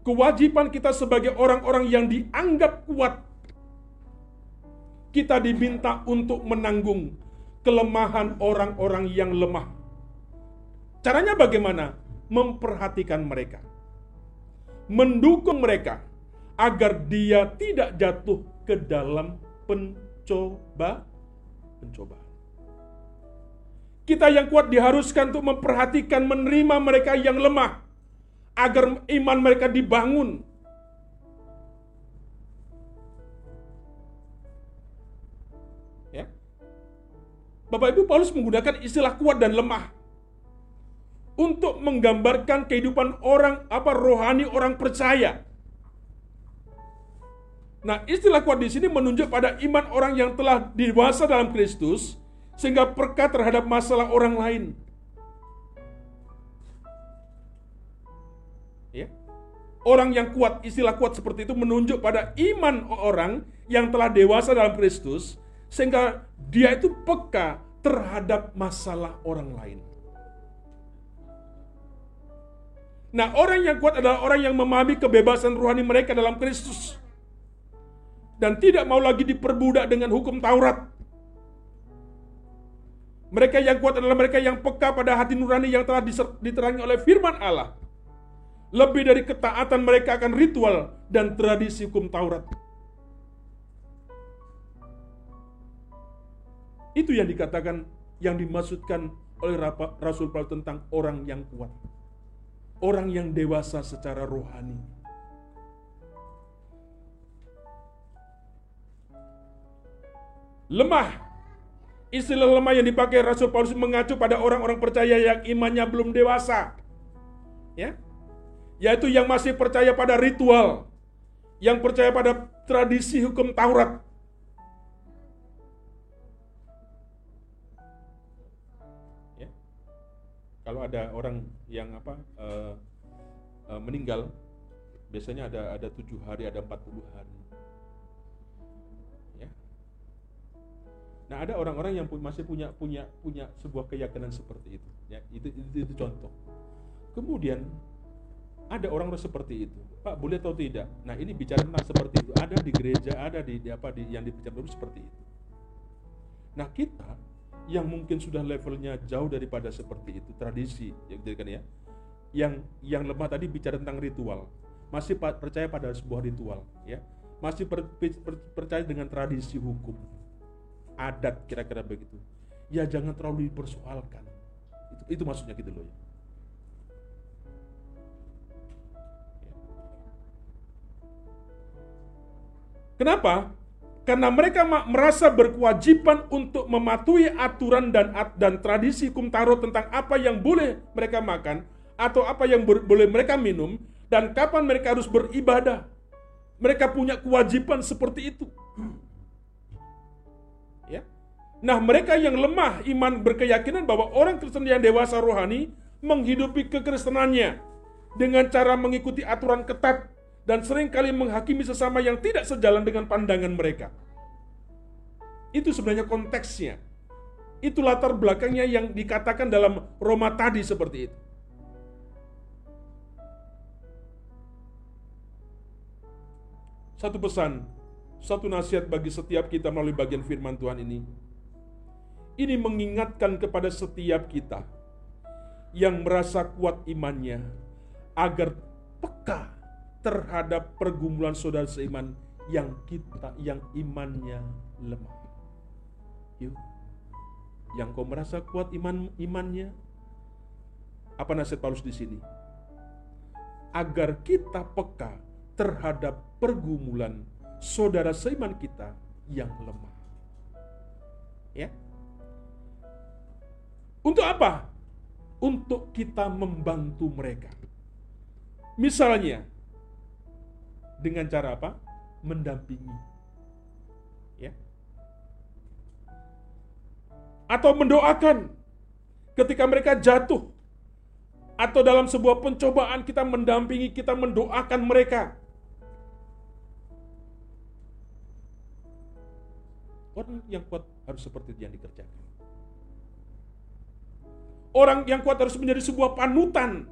Kewajiban 0.00 0.72
kita 0.72 0.96
sebagai 0.96 1.36
orang-orang 1.36 1.92
yang 1.92 2.08
dianggap 2.08 2.88
kuat. 2.88 3.20
Kita 5.12 5.36
diminta 5.44 6.00
untuk 6.08 6.40
menanggung 6.40 7.25
kelemahan 7.66 8.38
orang-orang 8.38 9.10
yang 9.10 9.34
lemah. 9.34 9.66
Caranya 11.02 11.34
bagaimana? 11.34 11.98
Memperhatikan 12.30 13.26
mereka. 13.26 13.58
Mendukung 14.86 15.58
mereka 15.58 15.98
agar 16.54 17.02
dia 17.10 17.50
tidak 17.58 17.98
jatuh 17.98 18.46
ke 18.62 18.78
dalam 18.78 19.34
pencoba 19.66 21.02
pencobaan. 21.82 22.26
Kita 24.06 24.30
yang 24.30 24.46
kuat 24.46 24.70
diharuskan 24.70 25.34
untuk 25.34 25.42
memperhatikan 25.50 26.22
menerima 26.30 26.78
mereka 26.78 27.18
yang 27.18 27.42
lemah 27.42 27.82
agar 28.54 29.02
iman 29.02 29.38
mereka 29.42 29.66
dibangun. 29.66 30.45
Bapak 37.66 37.98
Ibu 37.98 38.06
Paulus 38.06 38.30
menggunakan 38.30 38.78
istilah 38.78 39.18
kuat 39.18 39.42
dan 39.42 39.50
lemah 39.50 39.90
untuk 41.36 41.82
menggambarkan 41.82 42.70
kehidupan 42.70 43.18
orang 43.20 43.66
apa 43.68 43.90
rohani 43.92 44.46
orang 44.46 44.78
percaya. 44.78 45.42
Nah, 47.86 48.02
istilah 48.10 48.42
kuat 48.42 48.58
di 48.58 48.66
sini 48.66 48.90
menunjuk 48.90 49.30
pada 49.30 49.54
iman 49.62 49.84
orang 49.94 50.18
yang 50.18 50.34
telah 50.34 50.58
dewasa 50.74 51.26
dalam 51.26 51.54
Kristus 51.54 52.18
sehingga 52.58 52.88
perkat 52.88 53.30
terhadap 53.30 53.62
masalah 53.68 54.10
orang 54.10 54.34
lain. 54.34 54.62
Ya. 58.90 59.06
Orang 59.86 60.10
yang 60.10 60.34
kuat, 60.34 60.66
istilah 60.66 60.98
kuat 60.98 61.14
seperti 61.14 61.46
itu 61.46 61.54
menunjuk 61.54 62.02
pada 62.02 62.34
iman 62.34 62.90
orang 62.90 63.32
yang 63.70 63.92
telah 63.92 64.10
dewasa 64.10 64.50
dalam 64.50 64.74
Kristus 64.74 65.38
sehingga 65.68 66.26
dia 66.50 66.74
itu 66.74 66.92
peka 67.04 67.62
terhadap 67.82 68.54
masalah 68.58 69.18
orang 69.22 69.50
lain. 69.54 69.78
Nah, 73.16 73.32
orang 73.32 73.64
yang 73.64 73.76
kuat 73.80 73.96
adalah 73.96 74.20
orang 74.20 74.44
yang 74.44 74.52
memahami 74.52 75.00
kebebasan 75.00 75.56
rohani 75.56 75.80
mereka 75.80 76.12
dalam 76.12 76.36
Kristus 76.36 77.00
dan 78.36 78.60
tidak 78.60 78.84
mau 78.84 79.00
lagi 79.00 79.24
diperbudak 79.24 79.88
dengan 79.88 80.12
hukum 80.12 80.36
Taurat 80.42 80.96
mereka 83.26 83.58
yang 83.58 83.82
kuat 83.82 83.98
adalah 83.98 84.14
mereka 84.14 84.38
yang 84.38 84.62
peka 84.62 84.94
pada 84.94 85.18
hati 85.18 85.34
nurani 85.34 85.66
yang 85.66 85.82
telah 85.82 86.02
diterangi 86.38 86.78
oleh 86.78 86.98
firman 87.02 87.34
Allah. 87.42 87.74
Lebih 88.70 89.02
dari 89.02 89.22
ketaatan 89.26 89.82
mereka 89.82 90.18
akan 90.18 90.32
ritual 90.34 90.94
dan 91.10 91.34
tradisi 91.34 91.86
hukum 91.86 92.06
Taurat. 92.06 92.46
Itu 96.96 97.12
yang 97.12 97.28
dikatakan, 97.28 97.84
yang 98.24 98.40
dimaksudkan 98.40 99.12
oleh 99.44 99.60
Rasul 100.00 100.32
Paulus 100.32 100.48
tentang 100.48 100.88
orang 100.88 101.28
yang 101.28 101.44
kuat. 101.52 101.68
Orang 102.80 103.12
yang 103.12 103.36
dewasa 103.36 103.84
secara 103.84 104.24
rohani. 104.24 104.80
Lemah 110.72 111.26
Istilah 112.06 112.46
lemah 112.46 112.72
yang 112.78 112.86
dipakai 112.86 113.18
Rasul 113.18 113.50
Paulus 113.50 113.74
mengacu 113.74 114.14
pada 114.14 114.38
orang-orang 114.38 114.78
percaya 114.78 115.18
yang 115.18 115.38
imannya 115.42 115.84
belum 115.90 116.14
dewasa. 116.14 116.78
Ya. 117.74 117.98
Yaitu 118.78 119.10
yang 119.10 119.26
masih 119.26 119.58
percaya 119.58 119.90
pada 119.90 120.14
ritual, 120.14 120.86
yang 121.58 121.82
percaya 121.82 122.14
pada 122.14 122.46
tradisi 122.64 123.18
hukum 123.20 123.50
Taurat. 123.50 124.05
Kalau 130.66 130.82
ada 130.82 131.14
orang 131.14 131.46
yang 131.70 131.94
apa 131.94 132.18
uh, 132.42 132.74
uh, 133.70 133.78
meninggal, 133.78 134.26
biasanya 135.14 135.46
ada 135.46 135.78
ada 135.78 135.86
tujuh 135.94 136.18
hari, 136.26 136.50
ada 136.50 136.58
empat 136.58 136.82
puluh 136.82 137.06
hari. 137.14 137.30
Nah, 141.26 141.42
ada 141.42 141.58
orang-orang 141.58 141.98
yang 141.98 142.06
masih 142.22 142.46
punya 142.46 142.70
punya 142.70 143.02
punya 143.18 143.50
sebuah 143.58 143.90
keyakinan 143.90 144.30
seperti 144.30 144.78
itu. 144.78 144.90
Ya, 145.10 145.18
itu, 145.34 145.50
itu 145.50 145.82
itu 145.82 145.92
contoh. 145.98 146.30
Kemudian 147.18 147.66
ada 148.70 148.86
orang 148.94 149.10
seperti 149.18 149.66
itu. 149.66 149.80
Pak, 150.06 150.22
boleh 150.22 150.38
atau 150.38 150.54
tidak? 150.54 150.86
Nah, 151.02 151.18
ini 151.18 151.34
bicara 151.34 151.66
tentang 151.66 151.82
seperti 151.82 152.22
itu. 152.22 152.30
Ada 152.38 152.56
di 152.62 152.70
gereja, 152.70 153.12
ada 153.18 153.42
di, 153.42 153.58
di 153.58 153.74
apa 153.74 153.90
di 153.90 154.06
yang 154.06 154.22
dibicarakan 154.22 154.70
seperti 154.70 155.02
itu. 155.02 155.22
Nah, 156.54 156.70
kita 156.70 157.10
yang 157.66 157.86
mungkin 157.86 158.22
sudah 158.22 158.42
levelnya 158.46 158.98
jauh 159.06 159.26
daripada 159.26 159.70
seperti 159.74 160.22
itu, 160.22 160.30
tradisi, 160.38 160.94
ya 161.10 161.18
gitu 161.18 161.34
kan 161.34 161.48
ya. 161.50 161.60
Yang 162.30 162.52
yang 162.82 163.02
lemah 163.06 163.26
tadi 163.26 163.50
bicara 163.50 163.76
tentang 163.76 163.98
ritual. 163.98 164.46
Masih 164.94 165.18
percaya 165.18 165.66
pada 165.66 165.90
sebuah 165.90 166.22
ritual, 166.26 166.62
ya. 166.86 167.02
Masih 167.42 167.66
per, 167.66 167.84
per, 167.98 168.38
percaya 168.54 168.86
dengan 168.86 169.10
tradisi 169.10 169.58
hukum 169.58 169.98
adat 170.96 171.44
kira-kira 171.44 171.84
begitu 171.84 172.16
ya 172.72 172.88
jangan 172.88 173.12
terlalu 173.14 173.52
dipersoalkan 173.52 174.24
itu 174.90 175.20
itu 175.20 175.22
maksudnya 175.22 175.54
gitu 175.54 175.70
loh 175.70 175.84
ya 175.86 175.96
Kenapa? 182.96 183.52
Karena 184.06 184.30
mereka 184.30 184.62
merasa 184.64 185.26
berkewajiban 185.26 186.30
untuk 186.30 186.70
mematuhi 186.70 187.26
aturan 187.34 187.90
dan 187.90 188.14
dan 188.38 188.62
tradisi 188.62 189.10
hukum 189.10 189.34
tarot 189.34 189.58
tentang 189.58 189.90
apa 189.90 190.14
yang 190.14 190.38
boleh 190.38 190.78
mereka 190.94 191.18
makan 191.18 191.66
atau 191.98 192.22
apa 192.22 192.46
yang 192.46 192.62
boleh 192.62 193.10
mereka 193.10 193.34
minum 193.34 193.74
dan 194.06 194.30
kapan 194.30 194.62
mereka 194.62 194.94
harus 194.94 195.10
beribadah. 195.10 195.90
Mereka 196.62 196.94
punya 196.94 197.18
kewajiban 197.18 197.82
seperti 197.82 198.30
itu. 198.30 198.46
Nah, 201.64 201.80
mereka 201.80 202.20
yang 202.20 202.36
lemah 202.36 202.84
iman 202.84 203.24
berkeyakinan 203.24 203.88
bahwa 203.88 204.12
orang 204.12 204.36
Kristen 204.36 204.68
yang 204.68 204.82
dewasa 204.82 205.16
rohani 205.16 205.72
menghidupi 206.04 206.68
kekristenannya 206.68 207.56
dengan 208.20 208.44
cara 208.52 208.76
mengikuti 208.76 209.24
aturan 209.24 209.64
ketat 209.64 210.12
dan 210.46 210.62
sering 210.62 210.86
kali 210.86 211.10
menghakimi 211.10 211.66
sesama 211.66 211.98
yang 211.98 212.22
tidak 212.22 212.46
sejalan 212.46 212.86
dengan 212.86 213.10
pandangan 213.10 213.50
mereka. 213.50 213.90
Itu 215.50 215.74
sebenarnya 215.74 216.06
konteksnya. 216.06 216.78
Itu 217.58 217.82
latar 217.82 218.14
belakangnya 218.14 218.62
yang 218.62 218.94
dikatakan 218.94 219.50
dalam 219.50 219.82
Roma 219.98 220.30
tadi 220.38 220.62
seperti 220.62 221.10
itu. 221.10 221.18
Satu 226.96 227.18
pesan, 227.18 227.66
satu 228.22 228.46
nasihat 228.46 228.86
bagi 228.86 229.10
setiap 229.10 229.50
kita 229.50 229.68
melalui 229.74 229.98
bagian 229.98 230.22
firman 230.22 230.54
Tuhan 230.56 230.78
ini. 230.80 231.02
Ini 232.36 232.54
mengingatkan 232.60 233.40
kepada 233.40 233.68
setiap 233.72 234.28
kita 234.28 234.62
yang 235.74 236.04
merasa 236.06 236.44
kuat 236.44 236.84
imannya 236.88 237.40
agar 238.16 238.52
peka 239.00 239.55
terhadap 240.06 240.78
pergumulan 240.78 241.34
saudara 241.34 241.66
seiman 241.66 242.14
yang 242.46 242.78
kita 242.86 243.34
yang 243.42 243.58
imannya 243.74 244.38
lemah. 244.78 245.18
Yuk. 246.38 246.54
Yang 247.74 247.88
kau 247.98 248.06
merasa 248.06 248.38
kuat 248.46 248.70
iman 248.70 249.10
imannya 249.18 249.74
apa 251.18 251.34
nasihat 251.34 251.58
Paulus 251.58 251.82
di 251.82 251.90
sini? 251.90 252.22
Agar 253.74 254.22
kita 254.22 254.62
peka 254.62 255.18
terhadap 255.58 256.22
pergumulan 256.38 257.26
saudara 257.58 258.14
seiman 258.14 258.54
kita 258.62 258.94
yang 259.26 259.50
lemah. 259.58 259.94
Ya. 261.50 261.74
Untuk 264.06 264.22
apa? 264.22 264.70
Untuk 265.42 265.90
kita 265.90 266.30
membantu 266.30 267.10
mereka. 267.10 267.50
Misalnya, 268.78 269.55
dengan 271.06 271.30
cara 271.30 271.54
apa? 271.54 271.78
Mendampingi. 272.26 272.90
Ya. 274.42 274.50
Atau 277.46 277.78
mendoakan 277.78 278.50
ketika 279.38 279.64
mereka 279.70 279.94
jatuh. 279.94 280.50
Atau 281.56 281.80
dalam 281.80 282.04
sebuah 282.04 282.44
pencobaan 282.44 283.00
kita 283.06 283.24
mendampingi, 283.24 283.88
kita 283.94 284.12
mendoakan 284.12 284.80
mereka 284.84 285.38
Orang 290.16 290.40
yang 290.48 290.64
kuat 290.72 290.80
harus 291.04 291.20
seperti 291.20 291.52
itu 291.52 291.68
yang 291.68 291.74
dikerjakan. 291.76 292.24
Orang 294.72 295.04
yang 295.04 295.20
kuat 295.20 295.36
harus 295.36 295.60
menjadi 295.60 295.84
sebuah 295.84 296.16
panutan. 296.16 296.88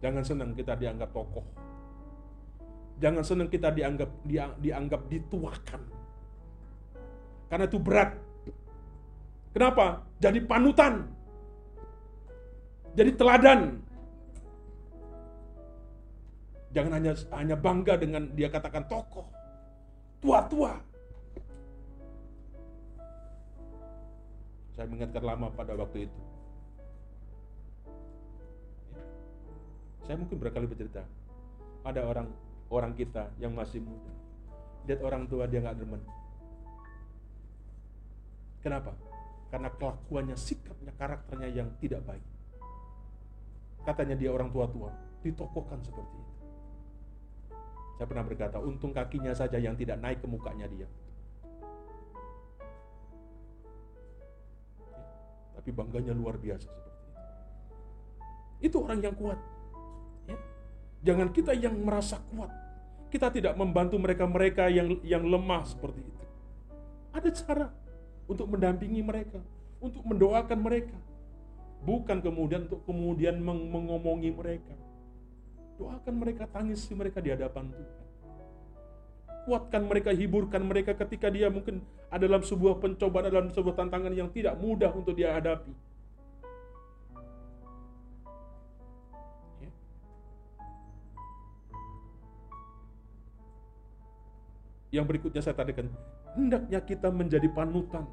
Jangan 0.00 0.24
senang 0.24 0.50
kita 0.56 0.76
dianggap 0.80 1.12
tokoh. 1.12 1.44
Jangan 3.00 3.24
senang 3.24 3.48
kita 3.48 3.68
dianggap 3.72 4.10
dianggap 4.60 5.00
dituakan. 5.08 5.82
Karena 7.52 7.64
itu 7.68 7.78
berat. 7.80 8.10
Kenapa? 9.52 10.04
Jadi 10.20 10.38
panutan. 10.44 11.04
Jadi 12.96 13.10
teladan. 13.16 13.60
Jangan 16.70 16.92
hanya 16.96 17.12
hanya 17.34 17.56
bangga 17.58 17.94
dengan 17.98 18.30
dia 18.32 18.48
katakan 18.48 18.86
tokoh. 18.86 19.26
Tua-tua. 20.22 20.78
Saya 24.76 24.86
mengingatkan 24.86 25.24
lama 25.24 25.50
pada 25.50 25.74
waktu 25.74 26.06
itu. 26.06 26.29
Saya 30.04 30.16
mungkin 30.16 30.40
berkali 30.40 30.66
bercerita. 30.66 31.04
Ada 31.84 32.04
orang 32.04 32.28
orang 32.70 32.92
kita 32.94 33.32
yang 33.42 33.52
masih 33.52 33.82
muda. 33.82 34.12
Lihat 34.86 35.00
orang 35.04 35.26
tua 35.26 35.44
dia 35.50 35.60
nggak 35.60 35.76
demen. 35.76 36.02
Kenapa? 38.60 38.92
Karena 39.50 39.68
kelakuannya, 39.72 40.36
sikapnya, 40.38 40.92
karakternya 40.94 41.48
yang 41.50 41.68
tidak 41.82 42.06
baik. 42.06 42.24
Katanya 43.82 44.14
dia 44.14 44.30
orang 44.30 44.52
tua-tua, 44.52 44.92
ditokohkan 45.24 45.80
seperti 45.82 46.14
itu. 46.14 46.34
Saya 47.96 48.06
pernah 48.08 48.24
berkata, 48.24 48.56
untung 48.60 48.96
kakinya 48.96 49.32
saja 49.36 49.60
yang 49.60 49.76
tidak 49.76 50.00
naik 50.00 50.20
ke 50.22 50.28
mukanya 50.28 50.68
dia. 50.68 50.88
Tapi 55.56 55.68
bangganya 55.76 56.16
luar 56.16 56.40
biasa 56.40 56.64
seperti 56.64 56.88
itu. 56.88 57.08
Itu 58.72 58.76
orang 58.84 59.00
yang 59.04 59.16
kuat. 59.16 59.36
Jangan 61.00 61.28
kita 61.32 61.56
yang 61.56 61.76
merasa 61.80 62.20
kuat. 62.32 62.52
Kita 63.10 63.32
tidak 63.32 63.58
membantu 63.58 63.98
mereka-mereka 63.98 64.70
yang 64.70 65.00
yang 65.02 65.26
lemah 65.26 65.66
seperti 65.66 66.04
itu. 66.04 66.24
Ada 67.10 67.28
cara 67.42 67.66
untuk 68.30 68.46
mendampingi 68.46 69.02
mereka, 69.02 69.42
untuk 69.82 70.06
mendoakan 70.06 70.58
mereka. 70.62 70.98
Bukan 71.82 72.20
kemudian 72.20 72.68
untuk 72.68 72.84
kemudian 72.84 73.40
mengomongi 73.40 74.30
mereka 74.30 74.76
Doakan 75.80 76.14
mereka, 76.20 76.44
tangisi 76.44 76.92
mereka 76.92 77.24
di 77.24 77.32
hadapan 77.32 77.72
Tuhan. 77.72 77.88
Kuatkan 79.48 79.88
mereka, 79.88 80.12
hiburkan 80.12 80.60
mereka 80.60 80.92
ketika 80.92 81.32
dia 81.32 81.48
mungkin 81.48 81.80
ada 82.12 82.28
dalam 82.28 82.44
sebuah 82.44 82.84
pencobaan, 82.84 83.32
dalam 83.32 83.48
sebuah 83.48 83.80
tantangan 83.80 84.12
yang 84.12 84.28
tidak 84.28 84.60
mudah 84.60 84.92
untuk 84.92 85.16
dia 85.16 85.32
hadapi. 85.32 85.72
Yang 94.90 95.04
berikutnya 95.06 95.42
saya 95.42 95.54
tadikan, 95.54 95.86
hendaknya 96.34 96.82
kita 96.82 97.14
menjadi 97.14 97.46
panutan, 97.50 98.06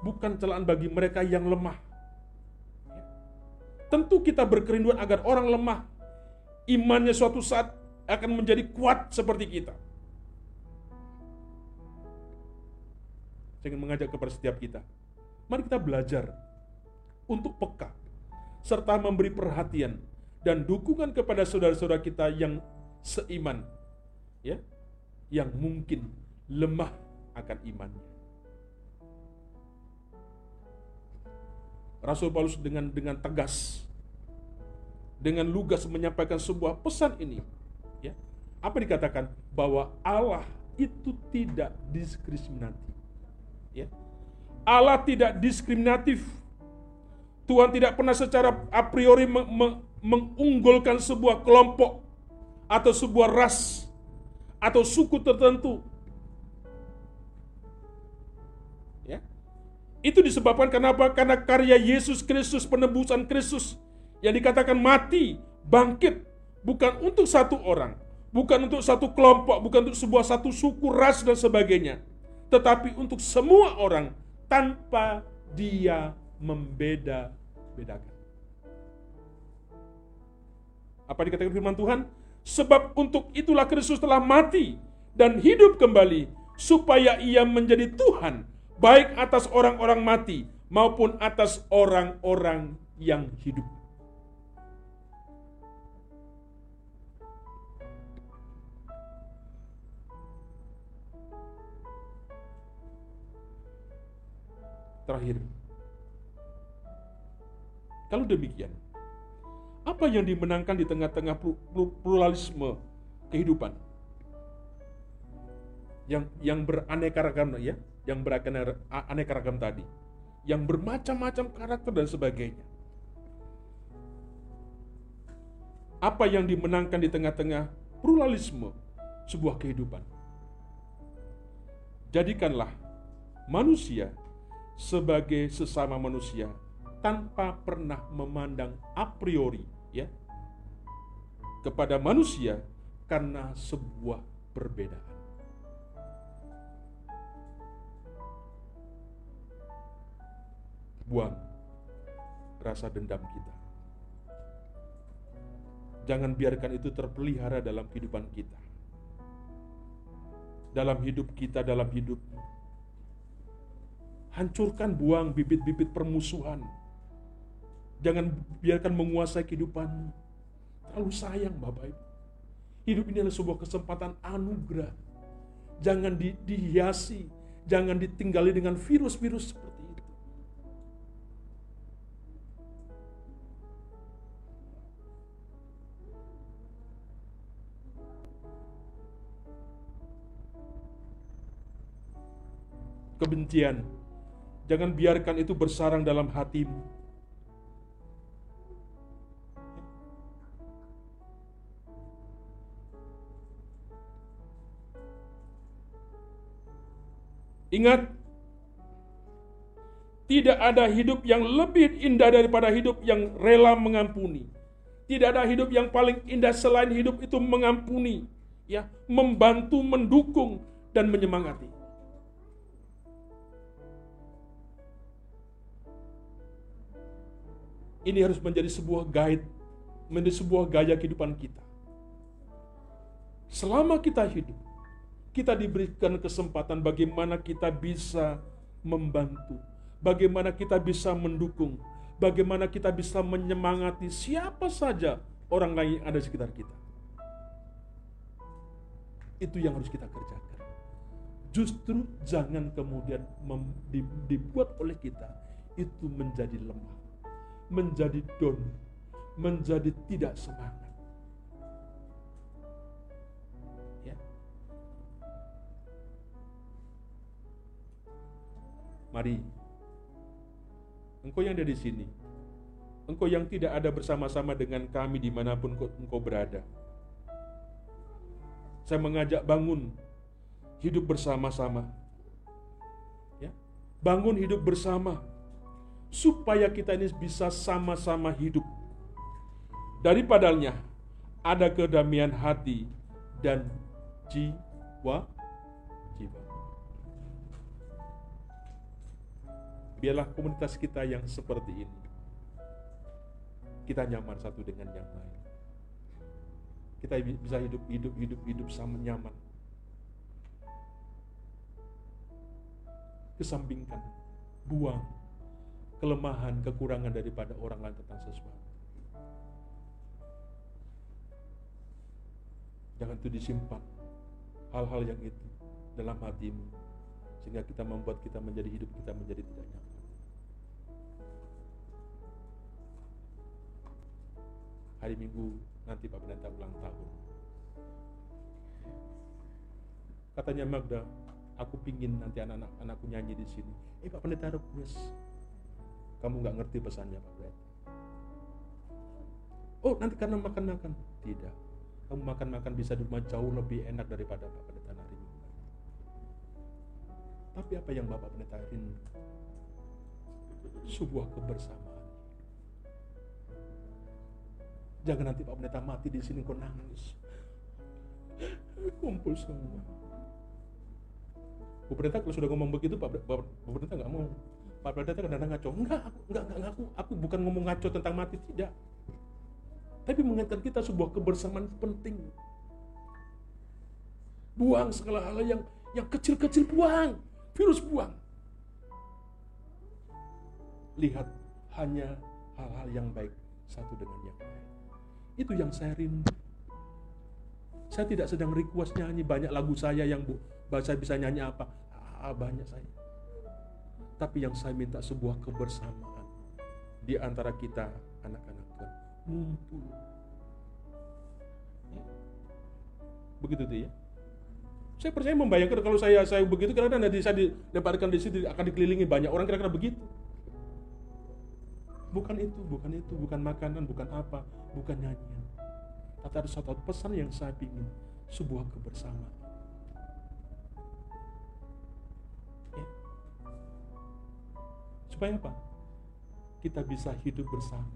bukan 0.00 0.40
celaan 0.40 0.64
bagi 0.64 0.88
mereka 0.88 1.20
yang 1.20 1.44
lemah. 1.44 1.76
Tentu 3.92 4.24
kita 4.24 4.48
berkerinduan 4.48 4.96
agar 4.96 5.20
orang 5.28 5.52
lemah 5.52 5.84
imannya 6.64 7.12
suatu 7.12 7.44
saat 7.44 7.76
akan 8.08 8.40
menjadi 8.40 8.64
kuat 8.72 9.12
seperti 9.12 9.60
kita. 9.60 9.76
Saya 13.60 13.68
ingin 13.68 13.80
mengajak 13.84 14.08
kepada 14.10 14.32
setiap 14.32 14.56
kita. 14.58 14.80
Mari 15.46 15.68
kita 15.68 15.78
belajar 15.78 16.24
untuk 17.28 17.54
peka 17.60 17.92
serta 18.64 18.96
memberi 18.96 19.30
perhatian 19.30 20.00
dan 20.42 20.66
dukungan 20.66 21.14
kepada 21.14 21.46
saudara-saudara 21.46 22.02
kita 22.02 22.30
yang 22.34 22.58
seiman 23.02 23.66
ya 24.42 24.58
yang 25.30 25.50
mungkin 25.54 26.10
lemah 26.52 26.92
akan 27.32 27.58
imannya. 27.64 28.04
Rasul 32.02 32.34
Paulus 32.34 32.58
dengan 32.58 32.90
dengan 32.90 33.14
tegas 33.16 33.86
dengan 35.22 35.46
lugas 35.46 35.86
menyampaikan 35.86 36.36
sebuah 36.36 36.82
pesan 36.82 37.14
ini. 37.22 37.38
Ya. 38.02 38.10
Apa 38.58 38.82
dikatakan? 38.82 39.30
Bahwa 39.54 39.94
Allah 40.02 40.42
itu 40.74 41.14
tidak 41.30 41.70
diskriminatif. 41.94 42.94
Ya. 43.70 43.86
Allah 44.66 44.98
tidak 45.06 45.38
diskriminatif. 45.38 46.26
Tuhan 47.46 47.70
tidak 47.70 47.94
pernah 47.94 48.14
secara 48.14 48.50
a 48.74 48.82
priori 48.82 49.30
me 49.30 49.46
me 49.46 49.66
mengunggulkan 50.02 50.98
sebuah 50.98 51.46
kelompok 51.46 52.02
atau 52.66 52.90
sebuah 52.90 53.30
ras 53.30 53.86
atau 54.58 54.82
suku 54.82 55.22
tertentu. 55.22 55.78
Itu 60.02 60.18
disebabkan 60.18 60.66
kenapa? 60.66 61.14
Karena 61.14 61.38
karya 61.38 61.78
Yesus 61.78 62.26
Kristus, 62.26 62.66
penebusan 62.66 63.30
Kristus 63.30 63.78
yang 64.18 64.34
dikatakan 64.34 64.74
mati, 64.74 65.38
bangkit, 65.62 66.26
bukan 66.66 66.98
untuk 67.06 67.30
satu 67.30 67.54
orang, 67.62 67.94
bukan 68.34 68.66
untuk 68.66 68.82
satu 68.82 69.14
kelompok, 69.14 69.62
bukan 69.62 69.86
untuk 69.86 69.98
sebuah 69.98 70.26
satu 70.26 70.50
suku, 70.50 70.90
ras, 70.90 71.22
dan 71.22 71.38
sebagainya, 71.38 72.02
tetapi 72.50 72.98
untuk 72.98 73.22
semua 73.22 73.78
orang 73.78 74.10
tanpa 74.50 75.22
dia 75.54 76.10
membeda-bedakan. 76.42 78.14
Apa 81.06 81.20
dikatakan 81.22 81.54
firman 81.54 81.78
Tuhan? 81.78 82.10
Sebab 82.42 82.98
untuk 82.98 83.30
itulah 83.38 83.70
Kristus 83.70 84.02
telah 84.02 84.18
mati 84.18 84.74
dan 85.14 85.38
hidup 85.38 85.78
kembali 85.78 86.26
supaya 86.58 87.22
ia 87.22 87.46
menjadi 87.46 87.86
Tuhan 87.94 88.51
baik 88.82 89.14
atas 89.14 89.46
orang-orang 89.54 90.02
mati 90.02 90.38
maupun 90.66 91.14
atas 91.22 91.62
orang-orang 91.70 92.74
yang 92.98 93.30
hidup. 93.46 93.64
terakhir. 105.02 105.36
Kalau 108.08 108.24
demikian, 108.24 108.72
apa 109.84 110.08
yang 110.08 110.24
dimenangkan 110.24 110.78
di 110.78 110.86
tengah-tengah 110.88 111.36
pluralisme 112.00 112.80
kehidupan? 113.28 113.76
yang 116.10 116.26
yang 116.42 116.66
beraneka 116.66 117.22
ragam 117.22 117.54
ya, 117.62 117.78
yang 118.08 118.26
beraneka 118.26 119.32
ragam 119.32 119.56
tadi, 119.58 119.84
yang 120.42 120.66
bermacam-macam 120.66 121.46
karakter 121.54 121.92
dan 121.94 122.06
sebagainya. 122.10 122.66
Apa 126.02 126.26
yang 126.26 126.50
dimenangkan 126.50 126.98
di 126.98 127.06
tengah-tengah 127.06 127.70
pluralisme 128.02 128.74
sebuah 129.30 129.54
kehidupan? 129.62 130.02
Jadikanlah 132.10 132.74
manusia 133.46 134.10
sebagai 134.74 135.46
sesama 135.54 135.94
manusia 135.96 136.50
tanpa 137.00 137.54
pernah 137.62 138.02
memandang 138.10 138.74
a 138.98 139.06
priori 139.06 139.62
ya 139.94 140.10
kepada 141.62 142.02
manusia 142.02 142.58
karena 143.06 143.54
sebuah 143.54 144.18
perbedaan. 144.50 145.11
Buang 151.12 151.36
rasa 152.64 152.88
dendam 152.88 153.20
kita. 153.20 153.54
Jangan 156.08 156.32
biarkan 156.32 156.72
itu 156.72 156.88
terpelihara 156.88 157.60
dalam 157.60 157.84
kehidupan 157.92 158.32
kita. 158.32 158.56
Dalam 160.72 161.04
hidup 161.04 161.28
kita, 161.36 161.60
dalam 161.60 161.92
hidup. 161.92 162.16
Hancurkan 164.32 164.96
buang 164.96 165.36
bibit-bibit 165.36 165.92
permusuhan. 165.92 166.64
Jangan 168.00 168.32
biarkan 168.64 168.96
menguasai 168.96 169.44
kehidupanmu. 169.44 170.08
Terlalu 170.88 171.12
sayang 171.12 171.60
Bapak 171.60 171.92
Ibu. 171.92 172.02
Hidup 172.88 173.04
ini 173.12 173.20
adalah 173.20 173.36
sebuah 173.36 173.58
kesempatan 173.60 174.16
anugerah. 174.24 174.90
Jangan 175.84 176.16
di, 176.16 176.34
dihiasi, 176.40 177.28
jangan 177.68 178.00
ditinggali 178.00 178.50
dengan 178.56 178.74
virus-virus 178.74 179.54
seperti 179.54 179.71
Kebencian, 193.22 193.86
jangan 194.66 194.90
biarkan 194.98 195.38
itu 195.38 195.54
bersarang 195.54 196.02
dalam 196.02 196.26
hatimu 196.26 197.02
Ingat, 207.72 208.04
tidak 210.28 210.58
ada 210.60 210.84
hidup 210.92 211.24
yang 211.24 211.40
lebih 211.40 212.04
indah 212.04 212.28
daripada 212.28 212.68
hidup 212.68 213.00
yang 213.00 213.32
rela 213.40 213.72
mengampuni. 213.72 214.44
Tidak 215.08 215.32
ada 215.32 215.48
hidup 215.48 215.72
yang 215.72 215.88
paling 215.88 216.20
indah 216.28 216.52
selain 216.52 216.92
hidup 216.92 217.24
itu 217.24 217.40
mengampuni, 217.40 218.28
ya, 218.68 218.92
membantu, 219.08 219.80
mendukung 219.80 220.60
dan 220.92 221.08
menyemangati. 221.08 221.81
Ini 228.02 228.26
harus 228.26 228.42
menjadi 228.42 228.66
sebuah 228.66 229.06
guide, 229.06 229.46
menjadi 230.10 230.42
sebuah 230.42 230.64
gaya 230.66 230.94
kehidupan 230.98 231.38
kita. 231.38 231.62
Selama 233.52 234.00
kita 234.00 234.26
hidup, 234.26 234.56
kita 235.32 235.52
diberikan 235.56 236.18
kesempatan 236.18 236.80
bagaimana 236.82 237.36
kita 237.38 237.68
bisa 237.72 238.40
membantu, 238.82 239.60
bagaimana 240.02 240.50
kita 240.52 240.80
bisa 240.80 241.14
mendukung, 241.14 241.78
bagaimana 242.18 242.66
kita 242.66 242.88
bisa 242.90 243.22
menyemangati 243.22 244.08
siapa 244.08 244.66
saja 244.72 245.20
orang 245.52 245.72
lain 245.76 245.90
yang 246.00 246.04
ada 246.08 246.16
di 246.18 246.24
sekitar 246.24 246.50
kita. 246.50 246.76
Itu 249.36 249.60
yang 249.60 249.76
harus 249.76 249.90
kita 249.90 250.08
kerjakan. 250.08 250.60
Justru 251.52 252.08
jangan 252.24 252.72
kemudian 252.72 253.20
dibuat 254.24 254.80
oleh 254.80 254.96
kita 254.96 255.28
itu 255.76 256.08
menjadi 256.08 256.56
lemah, 256.56 256.96
menjadi 257.72 258.20
down, 258.36 258.60
menjadi 259.40 259.90
tidak 260.06 260.36
semangat. 260.36 260.82
Mari, 269.12 269.36
engkau 271.20 271.44
yang 271.44 271.52
ada 271.52 271.68
di 271.68 271.76
sini, 271.76 272.08
engkau 273.04 273.28
yang 273.28 273.44
tidak 273.44 273.76
ada 273.76 273.92
bersama-sama 273.92 274.56
dengan 274.56 274.88
kami 274.88 275.20
di 275.20 275.28
mana 275.28 275.52
pun 275.52 275.76
engkau 275.76 276.16
berada. 276.16 276.64
Saya 278.88 278.96
mengajak 278.96 279.44
bangun, 279.44 279.92
hidup 280.80 281.04
bersama-sama. 281.04 281.92
Ya, 283.36 283.52
bangun 284.00 284.40
hidup 284.40 284.64
bersama, 284.64 285.20
supaya 286.12 286.68
kita 286.68 286.92
ini 286.92 287.08
bisa 287.16 287.48
sama-sama 287.48 288.28
hidup. 288.36 288.62
Daripadanya 290.04 290.76
ada 291.40 291.72
kedamaian 291.72 292.28
hati 292.28 292.84
dan 293.40 293.64
jiwa 294.28 295.24
Biarlah 300.02 300.26
komunitas 300.34 300.74
kita 300.74 301.06
yang 301.06 301.22
seperti 301.30 301.86
ini. 301.86 302.00
Kita 303.86 304.02
nyaman 304.02 304.34
satu 304.34 304.58
dengan 304.66 304.90
yang 304.90 305.06
lain. 305.06 305.38
Kita 306.98 307.22
bisa 307.22 307.62
hidup, 307.62 307.82
hidup, 307.86 308.14
hidup, 308.18 308.40
hidup 308.42 308.68
sama 308.74 308.98
nyaman. 308.98 309.30
Kesampingkan, 313.38 314.02
buang 314.66 315.21
kelemahan, 316.02 316.58
kekurangan 316.66 317.14
daripada 317.14 317.54
orang 317.62 317.78
lain 317.78 317.94
tentang 317.94 318.18
sesuatu. 318.26 318.68
Jangan 322.98 323.14
itu 323.22 323.28
disimpan 323.30 323.82
hal-hal 324.74 325.06
yang 325.06 325.20
itu 325.22 325.46
dalam 325.94 326.18
hatimu 326.18 326.66
sehingga 327.46 327.62
kita 327.62 327.86
membuat 327.86 328.18
kita 328.26 328.42
menjadi 328.42 328.66
hidup 328.66 328.90
kita 328.98 329.14
menjadi 329.14 329.42
tidak 329.46 329.66
nyaman. 329.70 329.92
hari 335.02 335.18
Minggu 335.18 335.58
nanti 335.82 336.06
Pak 336.06 336.22
Pendeta 336.22 336.46
ulang 336.46 336.70
tahun. 336.78 337.10
Katanya 340.38 340.64
Magda, 340.64 341.02
aku 341.58 341.74
pingin 341.82 342.22
nanti 342.22 342.38
anak-anak 342.38 342.70
anakku 342.78 343.10
nyanyi 343.10 343.34
di 343.34 343.46
sini. 343.50 343.74
Eh 344.06 344.08
Pak 344.08 344.22
Pendeta 344.22 344.54
request. 344.54 345.31
Kamu 346.22 346.38
nggak 346.38 346.54
ngerti 346.62 346.78
pesannya 346.78 347.18
Pak 347.18 347.32
Pendeta. 347.34 347.60
Oh 349.82 349.94
nanti 349.98 350.14
karena 350.14 350.38
makan-makan. 350.38 350.94
Tidak. 351.26 351.54
Kamu 352.06 352.22
makan-makan 352.22 352.72
bisa 352.78 352.94
di 352.94 353.02
rumah 353.02 353.22
jauh 353.26 353.50
lebih 353.50 353.82
enak 353.90 354.06
daripada 354.06 354.46
Pak 354.46 354.62
Pendeta 354.70 354.94
hari 354.94 355.16
Minggu. 355.18 355.40
Tapi 357.58 357.72
apa 357.74 357.90
yang 357.90 358.06
Bapak 358.06 358.30
Pendeta 358.30 358.56
rindu? 358.70 358.94
Sebuah 360.86 361.26
kebersamaan 361.34 361.92
Jangan 365.02 365.34
nanti 365.34 365.42
Pak 365.42 365.58
Pendeta 365.58 365.82
mati 365.82 366.08
di 366.14 366.22
sini 366.22 366.46
kau 366.46 366.54
nangis. 366.54 367.18
Kumpul 369.02 369.34
semua. 369.34 369.82
Bu 371.90 371.98
Pendeta 371.98 372.22
kalau 372.22 372.34
sudah 372.34 372.46
ngomong 372.46 372.70
begitu 372.70 372.94
Pak 372.94 373.26
Pendeta 373.66 373.98
nggak 373.98 374.12
mau. 374.14 374.30
Pak 374.82 374.92
Pendeta 374.98 375.22
kadang-kadang 375.22 375.50
ngaco. 375.54 375.68
Enggak, 375.78 376.00
aku, 376.02 376.18
enggak, 376.26 376.44
enggak, 376.50 376.70
aku, 376.74 376.82
aku 376.98 377.12
bukan 377.14 377.40
ngomong 377.46 377.64
ngaco 377.70 377.88
tentang 377.88 378.14
mati 378.18 378.36
tidak. 378.50 378.70
Tapi 380.02 380.20
mengingatkan 380.26 380.58
kita 380.58 380.82
sebuah 380.82 381.14
kebersamaan 381.14 381.70
penting. 381.78 382.18
Buang 384.58 384.90
segala 384.90 385.22
hal 385.30 385.38
yang 385.46 385.62
yang 385.94 386.06
kecil-kecil 386.10 386.66
buang. 386.66 387.14
Virus 387.54 387.78
buang. 387.78 388.10
Lihat 390.98 391.30
hanya 391.78 392.18
hal-hal 392.58 392.88
yang 392.90 393.06
baik 393.14 393.32
satu 393.70 393.94
dengan 393.94 394.18
yang 394.26 394.38
lain. 394.42 394.62
Itu 395.38 395.52
yang 395.54 395.70
saya 395.70 395.94
rindu. 395.94 396.28
Saya 397.92 398.08
tidak 398.08 398.26
sedang 398.28 398.50
request 398.50 398.96
nyanyi 398.96 399.22
banyak 399.22 399.52
lagu 399.52 399.76
saya 399.76 400.08
yang 400.08 400.24
bu, 400.24 400.40
saya 400.80 400.96
bisa 400.96 401.12
nyanyi 401.16 401.44
apa? 401.44 401.68
Ah, 402.24 402.32
banyak 402.32 402.64
saya. 402.64 402.84
Tapi 404.22 404.46
yang 404.46 404.54
saya 404.54 404.70
minta 404.70 405.02
sebuah 405.02 405.42
kebersamaan 405.42 406.22
di 407.02 407.18
antara 407.18 407.50
kita 407.58 407.90
anak-anak 408.22 408.66
Tuhan. 408.78 409.02
Ngumpul. 409.26 409.82
Begitu 413.42 413.62
tuh 413.66 413.78
ya. 413.82 413.90
Saya 415.02 415.10
percaya 415.10 415.34
membayangkan 415.34 415.82
kalau 415.82 415.98
saya 415.98 416.22
saya 416.22 416.46
begitu 416.46 416.70
karena 416.70 417.02
nanti 417.02 417.18
saya 417.18 417.34
dilemparkan 417.34 418.14
di 418.14 418.22
situ 418.22 418.46
akan 418.46 418.62
dikelilingi 418.70 419.02
banyak 419.02 419.26
orang 419.26 419.50
kira-kira 419.50 419.66
begitu. 419.66 419.98
Bukan 422.14 422.38
itu, 422.38 422.60
bukan 422.62 422.94
itu, 422.94 423.12
bukan 423.18 423.40
makanan, 423.42 423.82
bukan 423.90 424.06
apa, 424.14 424.46
bukan 424.78 425.02
nyanyian. 425.02 425.42
Tapi 426.22 426.34
ada 426.38 426.46
satu 426.46 426.78
pesan 426.86 427.18
yang 427.18 427.34
saya 427.34 427.50
ingin, 427.58 427.90
sebuah 428.30 428.70
kebersamaan. 428.70 429.41
Supaya 435.22 435.38
apa? 435.38 435.54
Kita 436.66 436.82
bisa 436.82 437.14
hidup 437.22 437.46
bersama. 437.46 437.94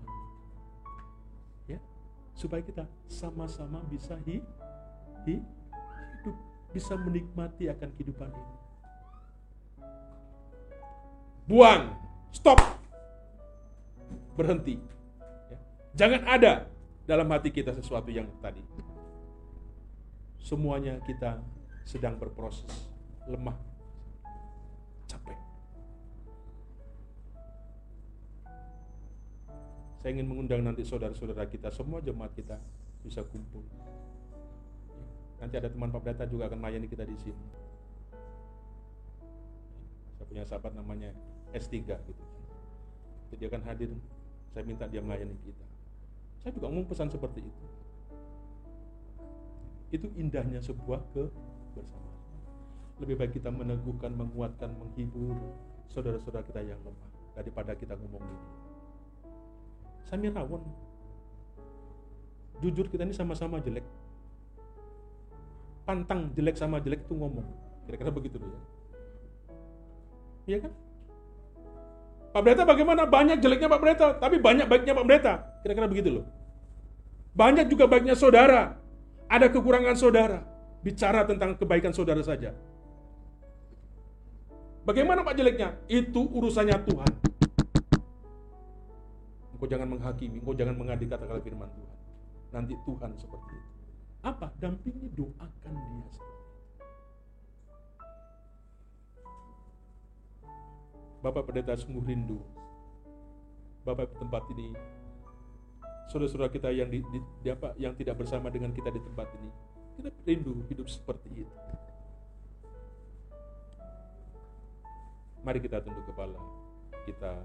Ya, 1.67 1.83
supaya 2.39 2.63
kita 2.63 2.87
sama-sama 3.11 3.83
bisa 3.91 4.15
hi, 4.23 4.39
hi, 5.27 5.43
hidup 6.23 6.37
bisa 6.71 6.95
menikmati 6.95 7.67
akan 7.67 7.91
kehidupan 7.99 8.31
ini. 8.31 8.55
Buang, 11.51 11.99
stop, 12.31 12.63
berhenti. 14.39 14.79
Ya. 15.51 15.59
Jangan 15.99 16.31
ada 16.31 16.71
dalam 17.11 17.27
hati 17.35 17.51
kita 17.51 17.75
sesuatu 17.75 18.07
yang 18.15 18.31
tadi. 18.39 18.63
Semuanya 20.39 21.03
kita 21.03 21.43
sedang 21.83 22.23
berproses, 22.23 22.87
lemah, 23.27 23.59
Saya 30.07 30.23
ingin 30.23 30.31
mengundang 30.31 30.63
nanti 30.63 30.87
saudara-saudara 30.87 31.51
kita, 31.51 31.67
semua 31.75 31.99
jemaat 31.99 32.31
kita 32.31 32.55
bisa 33.03 33.27
kumpul 33.27 33.67
Nanti 35.43 35.59
ada 35.59 35.67
teman 35.67 35.91
Pak 35.91 36.07
Data 36.07 36.31
juga 36.31 36.47
akan 36.47 36.63
melayani 36.63 36.87
kita 36.87 37.03
di 37.03 37.19
sini. 37.19 37.47
Saya 40.15 40.27
punya 40.31 40.47
sahabat 40.47 40.79
namanya 40.79 41.11
S3 41.51 41.83
gitu. 41.83 42.23
Jadi 43.35 43.35
dia 43.35 43.51
akan 43.51 43.67
hadir, 43.67 43.91
saya 44.55 44.63
minta 44.63 44.87
dia 44.87 45.03
melayani 45.03 45.35
kita. 45.43 45.67
Saya 46.39 46.55
juga 46.55 46.71
ngomong 46.71 46.87
pesan 46.87 47.11
seperti 47.11 47.43
itu. 47.43 47.67
Itu 49.91 50.07
indahnya 50.15 50.63
sebuah 50.63 51.03
kebersamaan. 51.19 52.19
Lebih 53.03 53.27
baik 53.27 53.43
kita 53.43 53.51
meneguhkan, 53.51 54.15
menguatkan, 54.15 54.71
menghibur 54.71 55.35
saudara-saudara 55.91 56.47
kita 56.47 56.63
yang 56.63 56.79
lemah 56.87 57.11
daripada 57.35 57.75
kita 57.75 57.99
ngomong 57.99 58.23
ini. 58.23 58.66
Samir 60.07 60.31
Rawon, 60.31 60.63
jujur 62.63 62.87
kita 62.87 63.03
ini 63.03 63.13
sama-sama 63.13 63.59
jelek 63.59 63.85
pantang 65.87 66.35
jelek 66.35 66.59
sama 66.59 66.83
jelek 66.83 67.07
itu 67.07 67.15
ngomong. 67.15 67.47
Kira-kira 67.87 68.11
begitu 68.11 68.43
dulu 68.43 68.51
ya. 68.51 68.63
Iya 70.47 70.59
kan? 70.67 70.73
Pak 72.35 72.43
Breta 72.43 72.63
bagaimana? 72.67 73.07
Banyak 73.07 73.39
jeleknya 73.39 73.71
Pak 73.71 73.81
Breta, 73.81 74.07
tapi 74.19 74.43
banyak 74.43 74.67
baiknya 74.67 74.93
Pak 74.93 75.07
Breta. 75.07 75.35
Kira-kira 75.63 75.87
begitu 75.87 76.21
loh. 76.21 76.27
Banyak 77.39 77.71
juga 77.71 77.87
baiknya 77.87 78.19
saudara. 78.19 78.77
Ada 79.31 79.47
kekurangan 79.55 79.95
saudara. 79.95 80.43
Bicara 80.83 81.23
tentang 81.25 81.55
kebaikan 81.55 81.95
saudara 81.95 82.21
saja. 82.21 82.53
Bagaimana 84.83 85.23
Pak 85.23 85.35
jeleknya? 85.39 85.79
Itu 85.87 86.27
urusannya 86.31 86.77
Tuhan. 86.83 87.11
Engkau 89.57 89.73
jangan 89.73 89.89
menghakimi, 89.89 90.37
engkau 90.37 90.53
jangan 90.53 90.77
mengadili 90.77 91.09
kata-kata 91.09 91.41
firman 91.41 91.73
Tuhan. 91.73 91.99
Nanti 92.53 92.77
Tuhan 92.85 93.17
seperti 93.17 93.57
itu. 93.57 93.73
Apa? 94.21 94.53
Dampingi 94.61 95.09
doakan 95.17 95.73
dia 95.73 96.13
Bapak 101.25 101.49
Pendeta 101.49 101.73
sungguh 101.73 102.05
rindu. 102.05 102.37
Bapak 103.81 104.13
tempat 104.21 104.45
ini, 104.53 104.77
saudara-saudara 106.13 106.53
kita 106.53 106.69
yang 106.77 106.93
di, 106.93 107.01
di, 107.09 107.19
di 107.41 107.49
apa, 107.49 107.73
yang 107.81 107.97
tidak 107.97 108.21
bersama 108.21 108.53
dengan 108.53 108.77
kita 108.77 108.93
di 108.93 109.01
tempat 109.01 109.25
ini, 109.41 109.51
kita 109.97 110.09
rindu 110.29 110.69
hidup 110.69 110.85
seperti 110.85 111.33
itu. 111.33 111.57
Mari 115.41 115.65
kita 115.65 115.81
tunduk 115.81 116.05
kepala, 116.05 116.37
kita 117.09 117.41